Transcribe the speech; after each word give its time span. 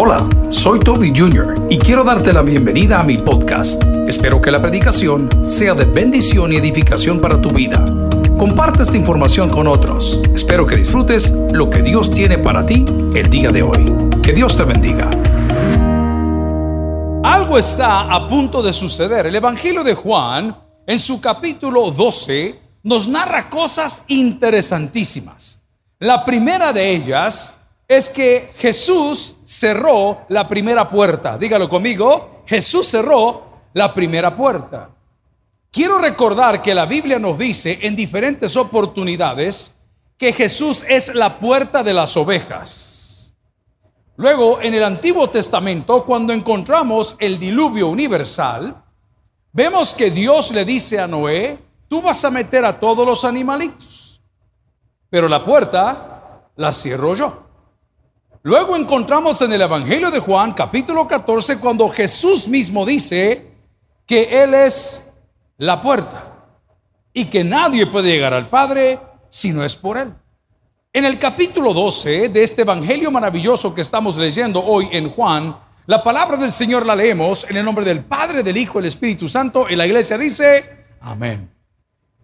Hola, 0.00 0.28
soy 0.48 0.78
Toby 0.78 1.12
Jr. 1.12 1.66
y 1.68 1.76
quiero 1.76 2.04
darte 2.04 2.32
la 2.32 2.42
bienvenida 2.42 3.00
a 3.00 3.02
mi 3.02 3.18
podcast. 3.18 3.82
Espero 4.06 4.40
que 4.40 4.52
la 4.52 4.62
predicación 4.62 5.28
sea 5.48 5.74
de 5.74 5.86
bendición 5.86 6.52
y 6.52 6.56
edificación 6.56 7.20
para 7.20 7.42
tu 7.42 7.50
vida. 7.50 7.84
Comparte 8.38 8.84
esta 8.84 8.96
información 8.96 9.50
con 9.50 9.66
otros. 9.66 10.22
Espero 10.32 10.64
que 10.66 10.76
disfrutes 10.76 11.32
lo 11.50 11.68
que 11.68 11.82
Dios 11.82 12.12
tiene 12.12 12.38
para 12.38 12.64
ti 12.64 12.84
el 13.12 13.28
día 13.28 13.50
de 13.50 13.64
hoy. 13.64 13.92
Que 14.22 14.32
Dios 14.32 14.56
te 14.56 14.62
bendiga. 14.62 15.10
Algo 17.24 17.58
está 17.58 18.02
a 18.02 18.28
punto 18.28 18.62
de 18.62 18.72
suceder. 18.72 19.26
El 19.26 19.34
Evangelio 19.34 19.82
de 19.82 19.96
Juan, 19.96 20.56
en 20.86 20.98
su 21.00 21.20
capítulo 21.20 21.90
12, 21.90 22.56
nos 22.84 23.08
narra 23.08 23.50
cosas 23.50 24.04
interesantísimas. 24.06 25.60
La 25.98 26.24
primera 26.24 26.72
de 26.72 26.88
ellas 26.88 27.57
es 27.88 28.10
que 28.10 28.52
Jesús 28.58 29.36
cerró 29.44 30.26
la 30.28 30.46
primera 30.46 30.90
puerta. 30.90 31.38
Dígalo 31.38 31.70
conmigo, 31.70 32.42
Jesús 32.46 32.86
cerró 32.86 33.44
la 33.72 33.94
primera 33.94 34.36
puerta. 34.36 34.90
Quiero 35.70 35.98
recordar 35.98 36.60
que 36.60 36.74
la 36.74 36.84
Biblia 36.84 37.18
nos 37.18 37.38
dice 37.38 37.78
en 37.82 37.96
diferentes 37.96 38.56
oportunidades 38.56 39.74
que 40.18 40.34
Jesús 40.34 40.84
es 40.86 41.14
la 41.14 41.38
puerta 41.38 41.82
de 41.82 41.94
las 41.94 42.14
ovejas. 42.16 43.34
Luego, 44.16 44.60
en 44.60 44.74
el 44.74 44.84
Antiguo 44.84 45.30
Testamento, 45.30 46.04
cuando 46.04 46.32
encontramos 46.32 47.16
el 47.18 47.38
diluvio 47.38 47.88
universal, 47.88 48.82
vemos 49.52 49.94
que 49.94 50.10
Dios 50.10 50.50
le 50.50 50.64
dice 50.64 50.98
a 50.98 51.06
Noé, 51.06 51.58
tú 51.88 52.02
vas 52.02 52.22
a 52.24 52.30
meter 52.30 52.64
a 52.64 52.78
todos 52.78 53.06
los 53.06 53.24
animalitos, 53.24 54.20
pero 55.08 55.28
la 55.28 55.44
puerta 55.44 56.42
la 56.56 56.72
cierro 56.72 57.14
yo. 57.14 57.47
Luego 58.42 58.76
encontramos 58.76 59.42
en 59.42 59.52
el 59.52 59.62
Evangelio 59.62 60.12
de 60.12 60.20
Juan 60.20 60.52
capítulo 60.52 61.08
14 61.08 61.58
cuando 61.58 61.88
Jesús 61.88 62.46
mismo 62.46 62.86
dice 62.86 63.48
que 64.06 64.42
Él 64.42 64.54
es 64.54 65.04
la 65.56 65.82
puerta 65.82 66.36
y 67.12 67.24
que 67.24 67.42
nadie 67.42 67.86
puede 67.86 68.12
llegar 68.12 68.32
al 68.32 68.48
Padre 68.48 69.00
si 69.28 69.52
no 69.52 69.64
es 69.64 69.74
por 69.74 69.98
Él. 69.98 70.14
En 70.92 71.04
el 71.04 71.18
capítulo 71.18 71.74
12 71.74 72.28
de 72.28 72.42
este 72.44 72.62
Evangelio 72.62 73.10
maravilloso 73.10 73.74
que 73.74 73.80
estamos 73.80 74.16
leyendo 74.16 74.64
hoy 74.64 74.88
en 74.92 75.10
Juan, 75.10 75.58
la 75.86 76.04
palabra 76.04 76.36
del 76.36 76.52
Señor 76.52 76.86
la 76.86 76.94
leemos 76.94 77.44
en 77.50 77.56
el 77.56 77.64
nombre 77.64 77.84
del 77.84 78.04
Padre, 78.04 78.44
del 78.44 78.56
Hijo 78.56 78.78
del 78.78 78.86
Espíritu 78.86 79.28
Santo 79.28 79.66
y 79.68 79.74
la 79.74 79.84
iglesia 79.84 80.16
dice, 80.16 80.86
amén. 81.00 81.50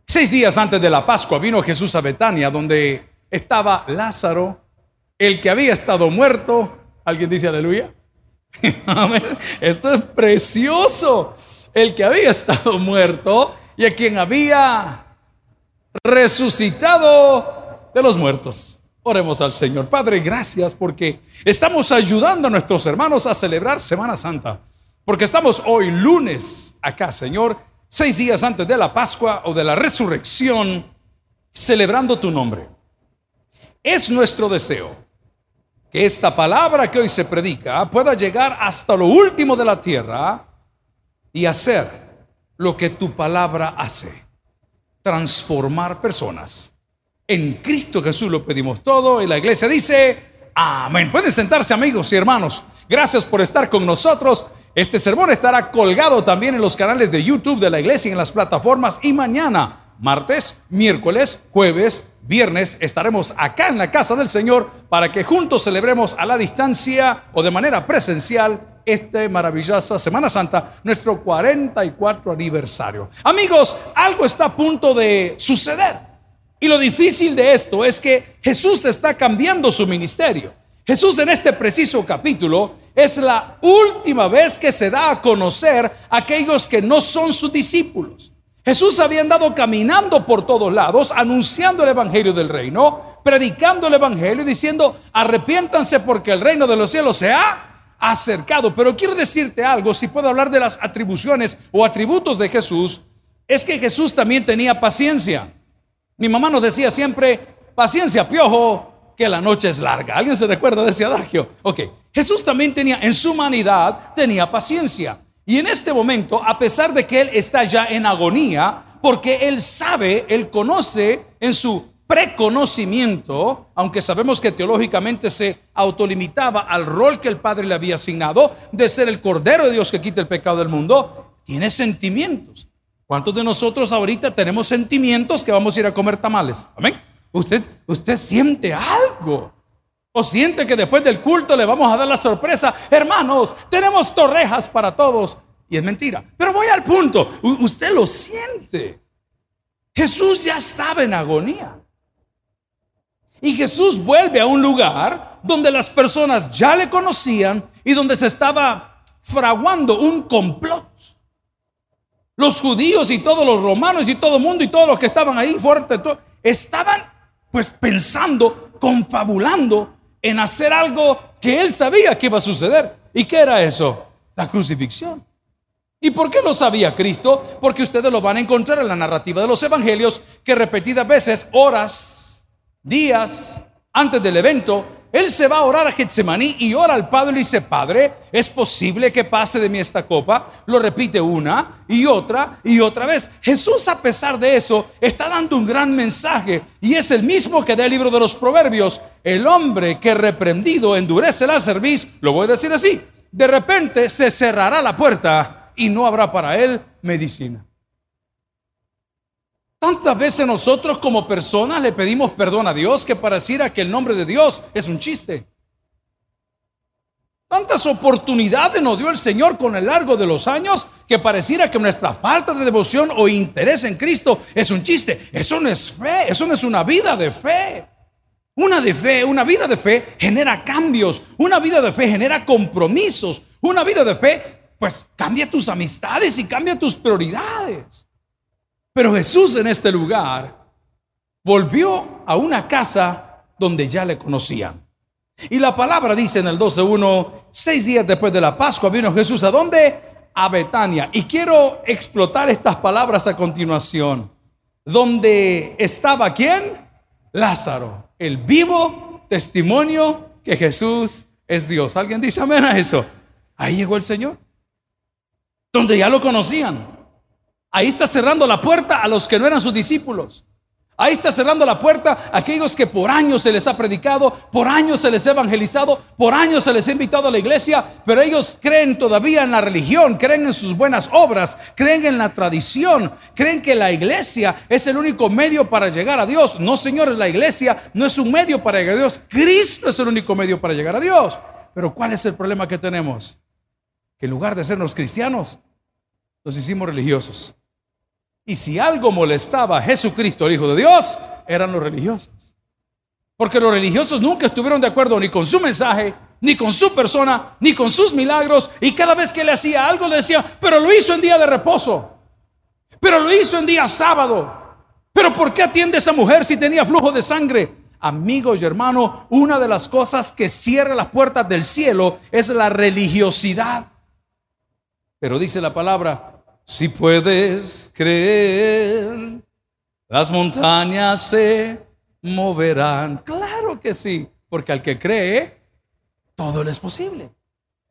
Seis 0.06 0.30
días 0.30 0.56
antes 0.58 0.80
de 0.80 0.90
la 0.90 1.04
Pascua 1.04 1.40
vino 1.40 1.60
Jesús 1.60 1.92
a 1.96 2.00
Betania 2.00 2.50
donde 2.50 3.04
estaba 3.30 3.84
Lázaro 3.88 4.63
el 5.18 5.40
que 5.40 5.50
había 5.50 5.72
estado 5.72 6.10
muerto, 6.10 6.76
¿alguien 7.04 7.30
dice 7.30 7.48
aleluya? 7.48 7.92
Esto 9.60 9.94
es 9.94 10.02
precioso. 10.02 11.34
El 11.72 11.94
que 11.94 12.04
había 12.04 12.30
estado 12.30 12.78
muerto 12.78 13.56
y 13.76 13.84
a 13.84 13.94
quien 13.94 14.18
había 14.18 15.06
resucitado 16.04 17.90
de 17.94 18.02
los 18.02 18.16
muertos. 18.16 18.78
Oremos 19.02 19.40
al 19.40 19.52
Señor. 19.52 19.88
Padre, 19.88 20.20
gracias 20.20 20.74
porque 20.74 21.20
estamos 21.44 21.92
ayudando 21.92 22.48
a 22.48 22.50
nuestros 22.50 22.86
hermanos 22.86 23.26
a 23.26 23.34
celebrar 23.34 23.80
Semana 23.80 24.16
Santa. 24.16 24.60
Porque 25.04 25.24
estamos 25.24 25.62
hoy 25.66 25.90
lunes 25.90 26.78
acá, 26.80 27.12
Señor, 27.12 27.58
seis 27.88 28.16
días 28.16 28.42
antes 28.42 28.66
de 28.66 28.76
la 28.76 28.94
Pascua 28.94 29.42
o 29.44 29.52
de 29.52 29.64
la 29.64 29.74
resurrección, 29.74 30.86
celebrando 31.52 32.18
tu 32.18 32.30
nombre. 32.30 32.73
Es 33.84 34.08
nuestro 34.08 34.48
deseo 34.48 34.96
que 35.92 36.06
esta 36.06 36.34
palabra 36.34 36.90
que 36.90 37.00
hoy 37.00 37.08
se 37.10 37.26
predica 37.26 37.90
pueda 37.90 38.14
llegar 38.14 38.56
hasta 38.58 38.96
lo 38.96 39.04
último 39.04 39.54
de 39.54 39.64
la 39.66 39.78
tierra 39.78 40.42
y 41.30 41.44
hacer 41.44 41.86
lo 42.56 42.78
que 42.78 42.88
tu 42.88 43.14
palabra 43.14 43.74
hace, 43.76 44.10
transformar 45.02 46.00
personas. 46.00 46.72
En 47.28 47.60
Cristo 47.62 48.02
Jesús 48.02 48.30
lo 48.30 48.42
pedimos 48.42 48.82
todo 48.82 49.20
y 49.20 49.26
la 49.26 49.36
iglesia 49.36 49.68
dice, 49.68 50.50
amén. 50.54 51.10
Pueden 51.10 51.30
sentarse 51.30 51.74
amigos 51.74 52.10
y 52.10 52.16
hermanos. 52.16 52.62
Gracias 52.88 53.22
por 53.26 53.42
estar 53.42 53.68
con 53.68 53.84
nosotros. 53.84 54.46
Este 54.74 54.98
sermón 54.98 55.30
estará 55.30 55.70
colgado 55.70 56.24
también 56.24 56.54
en 56.54 56.62
los 56.62 56.74
canales 56.74 57.12
de 57.12 57.22
YouTube 57.22 57.60
de 57.60 57.68
la 57.68 57.80
iglesia 57.80 58.08
y 58.08 58.12
en 58.12 58.18
las 58.18 58.32
plataformas 58.32 58.98
y 59.02 59.12
mañana, 59.12 59.92
martes, 59.98 60.56
miércoles, 60.70 61.38
jueves, 61.50 62.06
viernes 62.26 62.76
estaremos 62.80 63.34
acá 63.36 63.68
en 63.68 63.78
la 63.78 63.90
casa 63.90 64.16
del 64.16 64.28
Señor 64.28 64.70
para 64.88 65.12
que 65.12 65.24
juntos 65.24 65.64
celebremos 65.64 66.14
a 66.18 66.26
la 66.26 66.38
distancia 66.38 67.24
o 67.32 67.42
de 67.42 67.50
manera 67.50 67.86
presencial 67.86 68.60
esta 68.84 69.28
maravillosa 69.28 69.98
Semana 69.98 70.28
Santa, 70.28 70.74
nuestro 70.82 71.22
44 71.22 72.32
aniversario. 72.32 73.08
Amigos, 73.22 73.76
algo 73.94 74.24
está 74.24 74.46
a 74.46 74.56
punto 74.56 74.94
de 74.94 75.34
suceder. 75.38 75.98
Y 76.60 76.68
lo 76.68 76.78
difícil 76.78 77.34
de 77.34 77.52
esto 77.52 77.84
es 77.84 78.00
que 78.00 78.36
Jesús 78.42 78.84
está 78.84 79.14
cambiando 79.14 79.70
su 79.70 79.86
ministerio. 79.86 80.52
Jesús 80.86 81.18
en 81.18 81.30
este 81.30 81.52
preciso 81.52 82.04
capítulo 82.04 82.74
es 82.94 83.16
la 83.16 83.58
última 83.62 84.28
vez 84.28 84.58
que 84.58 84.70
se 84.70 84.90
da 84.90 85.10
a 85.10 85.22
conocer 85.22 85.90
a 86.10 86.16
aquellos 86.18 86.66
que 86.66 86.82
no 86.82 87.00
son 87.00 87.32
sus 87.32 87.52
discípulos. 87.52 88.33
Jesús 88.64 88.98
había 88.98 89.20
andado 89.20 89.54
caminando 89.54 90.24
por 90.24 90.46
todos 90.46 90.72
lados, 90.72 91.12
anunciando 91.14 91.82
el 91.82 91.90
Evangelio 91.90 92.32
del 92.32 92.48
reino, 92.48 93.20
predicando 93.22 93.88
el 93.88 93.94
Evangelio 93.94 94.42
y 94.42 94.46
diciendo, 94.46 94.96
arrepiéntanse 95.12 96.00
porque 96.00 96.32
el 96.32 96.40
reino 96.40 96.66
de 96.66 96.76
los 96.76 96.90
cielos 96.90 97.18
se 97.18 97.30
ha 97.30 97.96
acercado. 97.98 98.74
Pero 98.74 98.96
quiero 98.96 99.14
decirte 99.14 99.62
algo, 99.62 99.92
si 99.92 100.08
puedo 100.08 100.30
hablar 100.30 100.50
de 100.50 100.60
las 100.60 100.78
atribuciones 100.80 101.58
o 101.72 101.84
atributos 101.84 102.38
de 102.38 102.48
Jesús, 102.48 103.02
es 103.46 103.66
que 103.66 103.78
Jesús 103.78 104.14
también 104.14 104.46
tenía 104.46 104.80
paciencia. 104.80 105.52
Mi 106.16 106.30
mamá 106.30 106.48
nos 106.48 106.62
decía 106.62 106.90
siempre, 106.90 107.38
paciencia, 107.74 108.26
piojo, 108.26 109.14
que 109.14 109.28
la 109.28 109.42
noche 109.42 109.68
es 109.68 109.78
larga. 109.78 110.14
¿Alguien 110.14 110.36
se 110.36 110.46
recuerda 110.46 110.82
de 110.82 110.90
ese 110.90 111.04
adagio? 111.04 111.50
Ok, 111.62 111.80
Jesús 112.12 112.42
también 112.42 112.72
tenía, 112.72 112.98
en 113.02 113.12
su 113.12 113.32
humanidad, 113.32 114.14
tenía 114.14 114.50
paciencia. 114.50 115.18
Y 115.46 115.58
en 115.58 115.66
este 115.66 115.92
momento, 115.92 116.42
a 116.42 116.58
pesar 116.58 116.94
de 116.94 117.06
que 117.06 117.20
Él 117.20 117.30
está 117.32 117.64
ya 117.64 117.86
en 117.86 118.06
agonía, 118.06 118.98
porque 119.02 119.48
Él 119.48 119.60
sabe, 119.60 120.24
Él 120.28 120.48
conoce 120.48 121.26
en 121.38 121.52
su 121.52 121.92
preconocimiento, 122.06 123.70
aunque 123.74 124.02
sabemos 124.02 124.40
que 124.40 124.52
teológicamente 124.52 125.30
se 125.30 125.58
autolimitaba 125.74 126.60
al 126.60 126.86
rol 126.86 127.20
que 127.20 127.28
el 127.28 127.38
Padre 127.38 127.66
le 127.66 127.74
había 127.74 127.96
asignado 127.96 128.52
de 128.72 128.88
ser 128.88 129.08
el 129.08 129.20
Cordero 129.20 129.66
de 129.66 129.72
Dios 129.72 129.90
que 129.90 130.00
quita 130.00 130.20
el 130.20 130.28
pecado 130.28 130.58
del 130.58 130.68
mundo, 130.68 131.38
tiene 131.44 131.70
sentimientos. 131.70 132.68
¿Cuántos 133.06 133.34
de 133.34 133.44
nosotros 133.44 133.92
ahorita 133.92 134.34
tenemos 134.34 134.66
sentimientos 134.66 135.44
que 135.44 135.52
vamos 135.52 135.76
a 135.76 135.80
ir 135.80 135.86
a 135.86 135.94
comer 135.94 136.16
tamales? 136.16 136.66
Amén. 136.76 137.00
Usted, 137.32 137.62
usted 137.86 138.16
siente 138.16 138.72
algo. 138.72 139.52
O 140.16 140.22
siente 140.22 140.64
que 140.64 140.76
después 140.76 141.02
del 141.02 141.20
culto 141.20 141.56
le 141.56 141.64
vamos 141.64 141.92
a 141.92 141.96
dar 141.96 142.06
la 142.06 142.16
sorpresa, 142.16 142.72
hermanos, 142.88 143.56
tenemos 143.68 144.14
torrejas 144.14 144.68
para 144.68 144.94
todos. 144.94 145.36
Y 145.68 145.76
es 145.76 145.82
mentira. 145.82 146.24
Pero 146.36 146.52
voy 146.52 146.68
al 146.68 146.84
punto, 146.84 147.40
usted 147.42 147.92
lo 147.92 148.06
siente. 148.06 149.00
Jesús 149.92 150.44
ya 150.44 150.58
estaba 150.58 151.02
en 151.02 151.14
agonía. 151.14 151.80
Y 153.40 153.56
Jesús 153.56 153.98
vuelve 153.98 154.40
a 154.40 154.46
un 154.46 154.62
lugar 154.62 155.40
donde 155.42 155.68
las 155.72 155.90
personas 155.90 156.48
ya 156.48 156.76
le 156.76 156.88
conocían 156.88 157.68
y 157.82 157.92
donde 157.92 158.14
se 158.14 158.28
estaba 158.28 159.02
fraguando 159.20 159.98
un 159.98 160.22
complot. 160.22 160.90
Los 162.36 162.60
judíos 162.60 163.10
y 163.10 163.18
todos 163.18 163.44
los 163.44 163.60
romanos 163.60 164.06
y 164.06 164.14
todo 164.14 164.36
el 164.36 164.42
mundo 164.44 164.62
y 164.62 164.68
todos 164.68 164.86
los 164.86 164.98
que 164.98 165.06
estaban 165.06 165.36
ahí 165.36 165.54
fuertes, 165.54 165.98
estaban 166.40 167.02
pues 167.50 167.68
pensando, 167.68 168.70
confabulando 168.78 170.03
en 170.24 170.40
hacer 170.40 170.72
algo 170.72 171.20
que 171.38 171.60
él 171.60 171.70
sabía 171.70 172.18
que 172.18 172.26
iba 172.26 172.38
a 172.38 172.40
suceder. 172.40 172.96
¿Y 173.12 173.26
qué 173.26 173.40
era 173.40 173.62
eso? 173.62 174.06
La 174.34 174.48
crucifixión. 174.48 175.22
¿Y 176.00 176.10
por 176.12 176.30
qué 176.30 176.40
lo 176.42 176.54
sabía 176.54 176.94
Cristo? 176.94 177.58
Porque 177.60 177.82
ustedes 177.82 178.10
lo 178.10 178.22
van 178.22 178.38
a 178.38 178.40
encontrar 178.40 178.78
en 178.78 178.88
la 178.88 178.96
narrativa 178.96 179.42
de 179.42 179.46
los 179.46 179.62
evangelios, 179.62 180.22
que 180.42 180.54
repetidas 180.54 181.06
veces, 181.06 181.46
horas, 181.52 182.46
días 182.82 183.62
antes 183.92 184.22
del 184.22 184.38
evento, 184.38 184.86
él 185.14 185.30
se 185.30 185.46
va 185.46 185.58
a 185.58 185.62
orar 185.62 185.86
a 185.86 185.92
Getsemaní 185.92 186.56
y 186.58 186.74
ora 186.74 186.92
al 186.92 187.08
Padre 187.08 187.36
y 187.36 187.38
dice, 187.38 187.60
Padre, 187.60 188.14
¿es 188.32 188.48
posible 188.48 189.12
que 189.12 189.22
pase 189.22 189.60
de 189.60 189.68
mí 189.68 189.78
esta 189.78 190.04
copa? 190.04 190.50
Lo 190.66 190.80
repite 190.80 191.20
una 191.20 191.84
y 191.86 192.04
otra 192.04 192.58
y 192.64 192.80
otra 192.80 193.06
vez. 193.06 193.30
Jesús 193.40 193.86
a 193.86 194.02
pesar 194.02 194.40
de 194.40 194.56
eso 194.56 194.88
está 195.00 195.28
dando 195.28 195.56
un 195.56 195.66
gran 195.66 195.94
mensaje 195.94 196.62
y 196.80 196.96
es 196.96 197.12
el 197.12 197.22
mismo 197.22 197.64
que 197.64 197.76
da 197.76 197.84
el 197.84 197.92
libro 197.92 198.10
de 198.10 198.18
los 198.18 198.34
Proverbios. 198.34 199.00
El 199.22 199.46
hombre 199.46 200.00
que 200.00 200.14
reprendido 200.14 200.96
endurece 200.96 201.46
la 201.46 201.60
cerviz, 201.60 202.08
lo 202.20 202.32
voy 202.32 202.46
a 202.46 202.50
decir 202.50 202.72
así, 202.72 203.00
de 203.30 203.46
repente 203.46 204.08
se 204.08 204.32
cerrará 204.32 204.82
la 204.82 204.96
puerta 204.96 205.70
y 205.76 205.90
no 205.90 206.08
habrá 206.08 206.32
para 206.32 206.58
él 206.58 206.80
medicina. 207.02 207.64
Tantas 209.84 210.16
veces 210.16 210.46
nosotros 210.46 210.96
como 210.96 211.28
personas 211.28 211.78
le 211.82 211.92
pedimos 211.92 212.32
perdón 212.32 212.66
a 212.66 212.72
Dios 212.72 213.04
que 213.04 213.16
pareciera 213.16 213.70
que 213.70 213.82
el 213.82 213.90
nombre 213.90 214.14
de 214.14 214.24
Dios 214.24 214.62
es 214.72 214.88
un 214.88 214.98
chiste. 214.98 215.46
Tantas 217.46 217.84
oportunidades 217.84 218.80
nos 218.80 218.96
dio 218.96 219.10
el 219.10 219.18
Señor 219.18 219.58
con 219.58 219.76
el 219.76 219.84
largo 219.84 220.16
de 220.16 220.26
los 220.26 220.48
años 220.48 220.86
que 221.06 221.18
pareciera 221.18 221.70
que 221.70 221.78
nuestra 221.78 222.14
falta 222.14 222.54
de 222.54 222.64
devoción 222.64 223.10
o 223.14 223.28
interés 223.28 223.84
en 223.84 223.96
Cristo 223.98 224.40
es 224.54 224.70
un 224.70 224.82
chiste. 224.82 225.28
Eso 225.30 225.60
no 225.60 225.68
es 225.68 225.92
fe, 225.92 226.30
eso 226.30 226.46
no 226.46 226.54
es 226.54 226.64
una 226.64 226.82
vida 226.82 227.14
de 227.14 227.30
fe. 227.30 227.86
Una 228.54 228.80
de 228.80 228.94
fe, 228.94 229.22
una 229.22 229.44
vida 229.44 229.68
de 229.68 229.76
fe 229.76 230.16
genera 230.16 230.64
cambios, 230.64 231.20
una 231.36 231.60
vida 231.60 231.82
de 231.82 231.92
fe 231.92 232.08
genera 232.08 232.46
compromisos, 232.46 233.42
una 233.60 233.84
vida 233.84 234.02
de 234.02 234.14
fe 234.14 234.42
pues 234.78 235.06
cambia 235.14 235.50
tus 235.50 235.68
amistades 235.68 236.38
y 236.38 236.44
cambia 236.44 236.78
tus 236.78 236.96
prioridades. 236.96 238.04
Pero 238.94 239.12
Jesús 239.12 239.56
en 239.56 239.66
este 239.66 239.90
lugar 239.90 240.56
volvió 241.44 242.22
a 242.24 242.36
una 242.36 242.66
casa 242.68 243.44
donde 243.58 243.88
ya 243.88 244.04
le 244.04 244.16
conocían. 244.16 244.86
Y 245.50 245.58
la 245.58 245.74
palabra 245.74 246.14
dice 246.14 246.38
en 246.38 246.46
el 246.46 246.56
12.1, 246.56 247.32
seis 247.50 247.84
días 247.84 248.06
después 248.06 248.32
de 248.32 248.40
la 248.40 248.56
Pascua 248.56 248.88
vino 248.88 249.12
Jesús 249.12 249.42
a 249.42 249.50
dónde? 249.50 250.00
A 250.32 250.48
Betania. 250.48 251.10
Y 251.12 251.24
quiero 251.24 251.82
explotar 251.84 252.48
estas 252.48 252.76
palabras 252.76 253.26
a 253.26 253.36
continuación. 253.36 254.30
Donde 254.84 255.74
estaba 255.78 256.32
quién? 256.32 256.86
Lázaro, 257.32 258.10
el 258.16 258.36
vivo 258.36 259.26
testimonio 259.28 260.30
que 260.44 260.56
Jesús 260.56 261.26
es 261.48 261.66
Dios. 261.66 261.96
¿Alguien 261.96 262.20
dice 262.20 262.40
amén 262.40 262.64
a 262.64 262.78
eso? 262.78 263.04
Ahí 263.56 263.76
llegó 263.76 263.96
el 263.96 264.02
Señor. 264.02 264.38
Donde 265.72 265.98
ya 265.98 266.08
lo 266.08 266.20
conocían. 266.20 266.93
Ahí 267.76 267.88
está 267.88 268.06
cerrando 268.06 268.46
la 268.46 268.60
puerta 268.60 269.02
a 269.02 269.08
los 269.08 269.26
que 269.26 269.36
no 269.36 269.48
eran 269.48 269.60
sus 269.60 269.74
discípulos. 269.74 270.44
Ahí 270.96 271.12
está 271.12 271.32
cerrando 271.32 271.66
la 271.66 271.76
puerta 271.76 272.30
a 272.32 272.38
aquellos 272.38 272.76
que 272.76 272.86
por 272.86 273.10
años 273.10 273.42
se 273.42 273.50
les 273.50 273.66
ha 273.66 273.76
predicado, 273.76 274.30
por 274.52 274.68
años 274.68 275.00
se 275.00 275.10
les 275.10 275.26
ha 275.26 275.32
evangelizado, 275.32 276.00
por 276.16 276.34
años 276.34 276.62
se 276.62 276.72
les 276.72 276.86
ha 276.86 276.92
invitado 276.92 277.26
a 277.26 277.30
la 277.32 277.38
iglesia, 277.40 277.84
pero 278.06 278.22
ellos 278.22 278.56
creen 278.62 278.96
todavía 278.96 279.42
en 279.42 279.50
la 279.50 279.60
religión, 279.60 280.16
creen 280.18 280.46
en 280.46 280.52
sus 280.52 280.76
buenas 280.76 281.10
obras, 281.12 281.58
creen 281.74 282.06
en 282.06 282.16
la 282.16 282.32
tradición, 282.32 283.12
creen 283.34 283.60
que 283.60 283.74
la 283.74 283.90
iglesia 283.90 284.54
es 284.68 284.86
el 284.86 284.96
único 284.96 285.28
medio 285.28 285.68
para 285.68 285.88
llegar 285.88 286.20
a 286.20 286.26
Dios. 286.26 286.60
No, 286.60 286.76
señores, 286.76 287.18
la 287.18 287.28
iglesia 287.28 287.90
no 287.92 288.06
es 288.06 288.16
un 288.18 288.30
medio 288.30 288.62
para 288.62 288.78
llegar 288.78 288.94
a 288.94 288.98
Dios, 288.98 289.20
Cristo 289.26 289.88
es 289.88 289.98
el 289.98 290.06
único 290.06 290.36
medio 290.36 290.60
para 290.60 290.74
llegar 290.74 290.94
a 290.94 291.00
Dios. 291.00 291.36
Pero 291.74 291.92
¿cuál 291.92 292.12
es 292.12 292.24
el 292.24 292.34
problema 292.34 292.68
que 292.68 292.78
tenemos? 292.78 293.36
Que 294.16 294.26
en 294.26 294.30
lugar 294.30 294.54
de 294.54 294.62
sernos 294.62 294.94
cristianos, 294.94 295.58
nos 296.44 296.56
hicimos 296.56 296.86
religiosos. 296.86 297.56
Y 298.46 298.54
si 298.54 298.78
algo 298.78 299.10
molestaba 299.10 299.78
a 299.78 299.82
Jesucristo, 299.82 300.46
el 300.46 300.54
Hijo 300.54 300.68
de 300.68 300.76
Dios, 300.76 301.18
eran 301.46 301.72
los 301.72 301.82
religiosos. 301.82 302.54
Porque 303.36 303.58
los 303.58 303.72
religiosos 303.72 304.20
nunca 304.20 304.46
estuvieron 304.46 304.80
de 304.80 304.86
acuerdo 304.86 305.18
ni 305.18 305.28
con 305.28 305.46
su 305.46 305.58
mensaje, 305.58 306.14
ni 306.40 306.56
con 306.56 306.72
su 306.72 306.94
persona, 306.94 307.56
ni 307.60 307.74
con 307.74 307.90
sus 307.90 308.12
milagros. 308.12 308.70
Y 308.80 308.92
cada 308.92 309.14
vez 309.14 309.32
que 309.32 309.42
le 309.42 309.52
hacía 309.52 309.86
algo 309.86 310.06
le 310.06 310.16
decía, 310.16 310.44
pero 310.60 310.78
lo 310.78 310.92
hizo 310.92 311.14
en 311.14 311.20
día 311.20 311.38
de 311.38 311.46
reposo. 311.46 312.10
Pero 313.00 313.18
lo 313.18 313.32
hizo 313.32 313.58
en 313.58 313.66
día 313.66 313.88
sábado. 313.88 314.62
Pero 315.12 315.32
¿por 315.32 315.54
qué 315.54 315.62
atiende 315.62 315.98
esa 315.98 316.12
mujer 316.12 316.44
si 316.44 316.56
tenía 316.56 316.84
flujo 316.84 317.10
de 317.10 317.22
sangre? 317.22 317.74
Amigos 317.98 318.60
y 318.60 318.66
hermanos, 318.66 319.22
una 319.30 319.58
de 319.58 319.68
las 319.68 319.88
cosas 319.88 320.30
que 320.30 320.48
cierra 320.48 320.94
las 320.94 321.06
puertas 321.06 321.48
del 321.48 321.64
cielo 321.64 322.18
es 322.30 322.50
la 322.50 322.68
religiosidad. 322.68 323.86
Pero 325.18 325.38
dice 325.38 325.60
la 325.60 325.72
palabra, 325.72 326.33
si 326.64 326.88
puedes 326.88 327.90
creer, 327.92 329.40
las 330.08 330.30
montañas 330.30 331.28
se 331.28 331.78
moverán. 332.22 333.18
Claro 333.18 333.78
que 333.78 333.94
sí, 333.94 334.26
porque 334.48 334.72
al 334.72 334.80
que 334.80 334.98
cree, 334.98 335.58
todo 336.34 336.64
le 336.64 336.70
es 336.70 336.80
posible. 336.80 337.30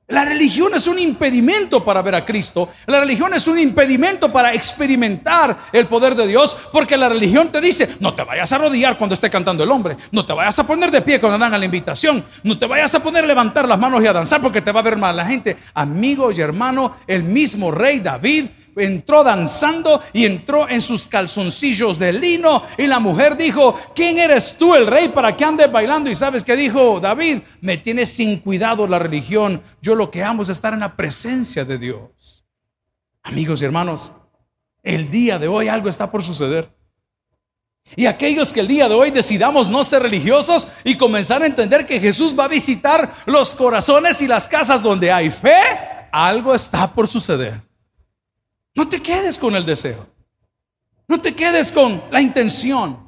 La 0.07 0.25
religión 0.25 0.75
es 0.75 0.85
un 0.85 0.99
impedimento 0.99 1.83
para 1.83 2.01
ver 2.01 2.15
a 2.15 2.25
Cristo. 2.25 2.67
La 2.87 2.99
religión 2.99 3.33
es 3.33 3.47
un 3.47 3.57
impedimento 3.57 4.31
para 4.33 4.53
experimentar 4.53 5.57
el 5.71 5.87
poder 5.87 6.13
de 6.13 6.27
Dios, 6.27 6.57
porque 6.73 6.97
la 6.97 7.07
religión 7.07 7.49
te 7.49 7.61
dice, 7.61 7.87
no 8.01 8.13
te 8.13 8.23
vayas 8.23 8.51
a 8.51 8.57
arrodillar 8.57 8.97
cuando 8.97 9.13
esté 9.13 9.29
cantando 9.29 9.63
el 9.63 9.71
hombre, 9.71 9.95
no 10.11 10.25
te 10.25 10.33
vayas 10.33 10.59
a 10.59 10.67
poner 10.67 10.91
de 10.91 11.01
pie 11.01 11.21
cuando 11.21 11.37
dan 11.37 11.53
a 11.53 11.57
la 11.57 11.65
invitación, 11.65 12.25
no 12.43 12.59
te 12.59 12.65
vayas 12.65 12.93
a 12.93 13.01
poner 13.01 13.23
a 13.23 13.27
levantar 13.27 13.65
las 13.65 13.79
manos 13.79 14.03
y 14.03 14.07
a 14.07 14.13
danzar 14.13 14.41
porque 14.41 14.61
te 14.61 14.73
va 14.73 14.81
a 14.81 14.83
ver 14.83 14.97
mal 14.97 15.15
la 15.15 15.25
gente. 15.25 15.55
Amigo 15.73 16.31
y 16.31 16.41
hermano, 16.41 16.97
el 17.07 17.23
mismo 17.23 17.71
rey 17.71 18.01
David 18.01 18.47
entró 18.75 19.23
danzando 19.23 20.01
y 20.13 20.25
entró 20.25 20.67
en 20.69 20.81
sus 20.81 21.07
calzoncillos 21.07 21.99
de 21.99 22.13
lino. 22.13 22.63
Y 22.77 22.87
la 22.87 22.99
mujer 22.99 23.37
dijo, 23.37 23.75
¿quién 23.95 24.17
eres 24.17 24.55
tú 24.57 24.75
el 24.75 24.87
rey 24.87 25.09
para 25.09 25.35
que 25.35 25.45
andes 25.45 25.71
bailando? 25.71 26.09
Y 26.09 26.15
sabes 26.15 26.43
que 26.43 26.55
dijo 26.55 26.99
David, 26.99 27.39
me 27.61 27.77
tiene 27.77 28.05
sin 28.05 28.39
cuidado 28.39 28.87
la 28.87 28.99
religión. 28.99 29.61
Yo 29.81 29.95
lo 29.95 30.09
que 30.11 30.23
amo 30.23 30.43
es 30.43 30.49
estar 30.49 30.73
en 30.73 30.81
la 30.81 30.95
presencia 30.95 31.65
de 31.65 31.77
Dios. 31.77 32.45
Amigos 33.23 33.61
y 33.61 33.65
hermanos, 33.65 34.11
el 34.81 35.09
día 35.09 35.39
de 35.39 35.47
hoy 35.47 35.67
algo 35.69 35.89
está 35.89 36.11
por 36.11 36.23
suceder. 36.23 36.69
Y 37.95 38.05
aquellos 38.05 38.51
que 38.51 38.61
el 38.61 38.67
día 38.67 38.89
de 38.89 38.95
hoy 38.95 39.11
decidamos 39.11 39.69
no 39.69 39.83
ser 39.83 40.01
religiosos 40.01 40.67
y 40.83 40.97
comenzar 40.97 41.43
a 41.43 41.45
entender 41.45 41.85
que 41.85 41.99
Jesús 41.99 42.37
va 42.37 42.45
a 42.45 42.49
visitar 42.49 43.13
los 43.25 43.53
corazones 43.55 44.21
y 44.21 44.27
las 44.27 44.47
casas 44.47 44.81
donde 44.81 45.11
hay 45.11 45.29
fe, 45.29 45.61
algo 46.11 46.55
está 46.55 46.91
por 46.91 47.07
suceder. 47.07 47.61
No 48.75 48.87
te 48.87 49.01
quedes 49.01 49.37
con 49.37 49.55
el 49.55 49.65
deseo. 49.65 50.07
No 51.07 51.21
te 51.21 51.35
quedes 51.35 51.71
con 51.71 52.03
la 52.11 52.21
intención. 52.21 53.03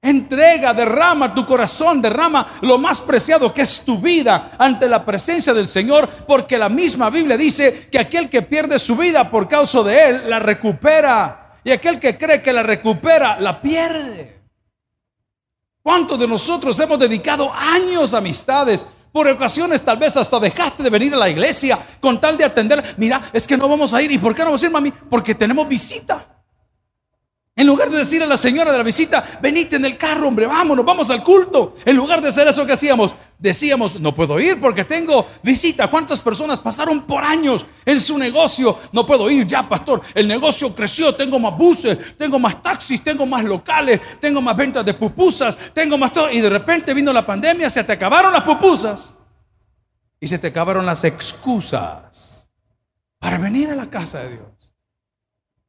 Entrega, 0.00 0.74
derrama 0.74 1.34
tu 1.34 1.46
corazón, 1.46 2.02
derrama 2.02 2.58
lo 2.60 2.76
más 2.76 3.00
preciado 3.00 3.52
que 3.54 3.62
es 3.62 3.84
tu 3.84 3.98
vida 3.98 4.52
ante 4.58 4.86
la 4.86 5.04
presencia 5.04 5.54
del 5.54 5.66
Señor, 5.66 6.08
porque 6.26 6.58
la 6.58 6.68
misma 6.68 7.08
Biblia 7.08 7.38
dice 7.38 7.88
que 7.90 7.98
aquel 7.98 8.28
que 8.28 8.42
pierde 8.42 8.78
su 8.78 8.96
vida 8.96 9.30
por 9.30 9.48
causa 9.48 9.82
de 9.82 10.08
Él, 10.08 10.30
la 10.30 10.40
recupera. 10.40 11.58
Y 11.64 11.70
aquel 11.70 11.98
que 11.98 12.18
cree 12.18 12.42
que 12.42 12.52
la 12.52 12.62
recupera, 12.62 13.40
la 13.40 13.60
pierde. 13.60 14.42
¿Cuántos 15.82 16.18
de 16.18 16.28
nosotros 16.28 16.78
hemos 16.80 16.98
dedicado 16.98 17.52
años 17.52 18.14
a 18.14 18.18
amistades? 18.18 18.84
Por 19.14 19.28
ocasiones 19.28 19.80
tal 19.80 19.96
vez 19.96 20.16
hasta 20.16 20.40
dejaste 20.40 20.82
de 20.82 20.90
venir 20.90 21.14
a 21.14 21.16
la 21.16 21.28
iglesia 21.28 21.78
con 22.00 22.20
tal 22.20 22.36
de 22.36 22.44
atender. 22.44 22.96
Mira, 22.96 23.22
es 23.32 23.46
que 23.46 23.56
no 23.56 23.68
vamos 23.68 23.94
a 23.94 24.02
ir. 24.02 24.10
¿Y 24.10 24.18
por 24.18 24.34
qué 24.34 24.40
no 24.40 24.46
vamos 24.46 24.62
a 24.64 24.66
ir, 24.66 24.72
mami? 24.72 24.90
Porque 24.90 25.36
tenemos 25.36 25.68
visita. 25.68 26.42
En 27.54 27.64
lugar 27.64 27.90
de 27.90 27.98
decir 27.98 28.20
a 28.24 28.26
la 28.26 28.36
señora 28.36 28.72
de 28.72 28.78
la 28.78 28.82
visita, 28.82 29.24
venite 29.40 29.76
en 29.76 29.84
el 29.84 29.96
carro, 29.96 30.26
hombre, 30.26 30.48
vámonos, 30.48 30.84
vamos 30.84 31.10
al 31.10 31.22
culto. 31.22 31.76
En 31.84 31.96
lugar 31.96 32.20
de 32.20 32.26
hacer 32.26 32.48
eso 32.48 32.66
que 32.66 32.72
hacíamos, 32.72 33.14
decíamos, 33.38 34.00
no 34.00 34.14
puedo 34.14 34.38
ir 34.40 34.58
porque 34.60 34.84
tengo 34.84 35.26
visita. 35.42 35.88
¿Cuántas 35.88 36.20
personas 36.20 36.60
pasaron 36.60 37.02
por 37.02 37.24
años 37.24 37.64
en 37.84 38.00
su 38.00 38.18
negocio? 38.18 38.78
No 38.92 39.04
puedo 39.06 39.30
ir 39.30 39.46
ya, 39.46 39.68
pastor. 39.68 40.02
El 40.14 40.28
negocio 40.28 40.74
creció, 40.74 41.14
tengo 41.14 41.38
más 41.38 41.56
buses, 41.56 42.16
tengo 42.16 42.38
más 42.38 42.62
taxis, 42.62 43.02
tengo 43.02 43.26
más 43.26 43.44
locales, 43.44 44.00
tengo 44.20 44.40
más 44.40 44.56
ventas 44.56 44.84
de 44.84 44.94
pupusas, 44.94 45.56
tengo 45.72 45.98
más 45.98 46.12
todo. 46.12 46.30
Y 46.30 46.40
de 46.40 46.50
repente 46.50 46.94
vino 46.94 47.12
la 47.12 47.26
pandemia, 47.26 47.68
se 47.68 47.84
te 47.84 47.92
acabaron 47.92 48.32
las 48.32 48.42
pupusas 48.42 49.14
y 50.20 50.26
se 50.26 50.38
te 50.38 50.48
acabaron 50.48 50.86
las 50.86 51.04
excusas 51.04 52.48
para 53.18 53.38
venir 53.38 53.70
a 53.70 53.74
la 53.74 53.90
casa 53.90 54.20
de 54.20 54.30
Dios. 54.30 54.53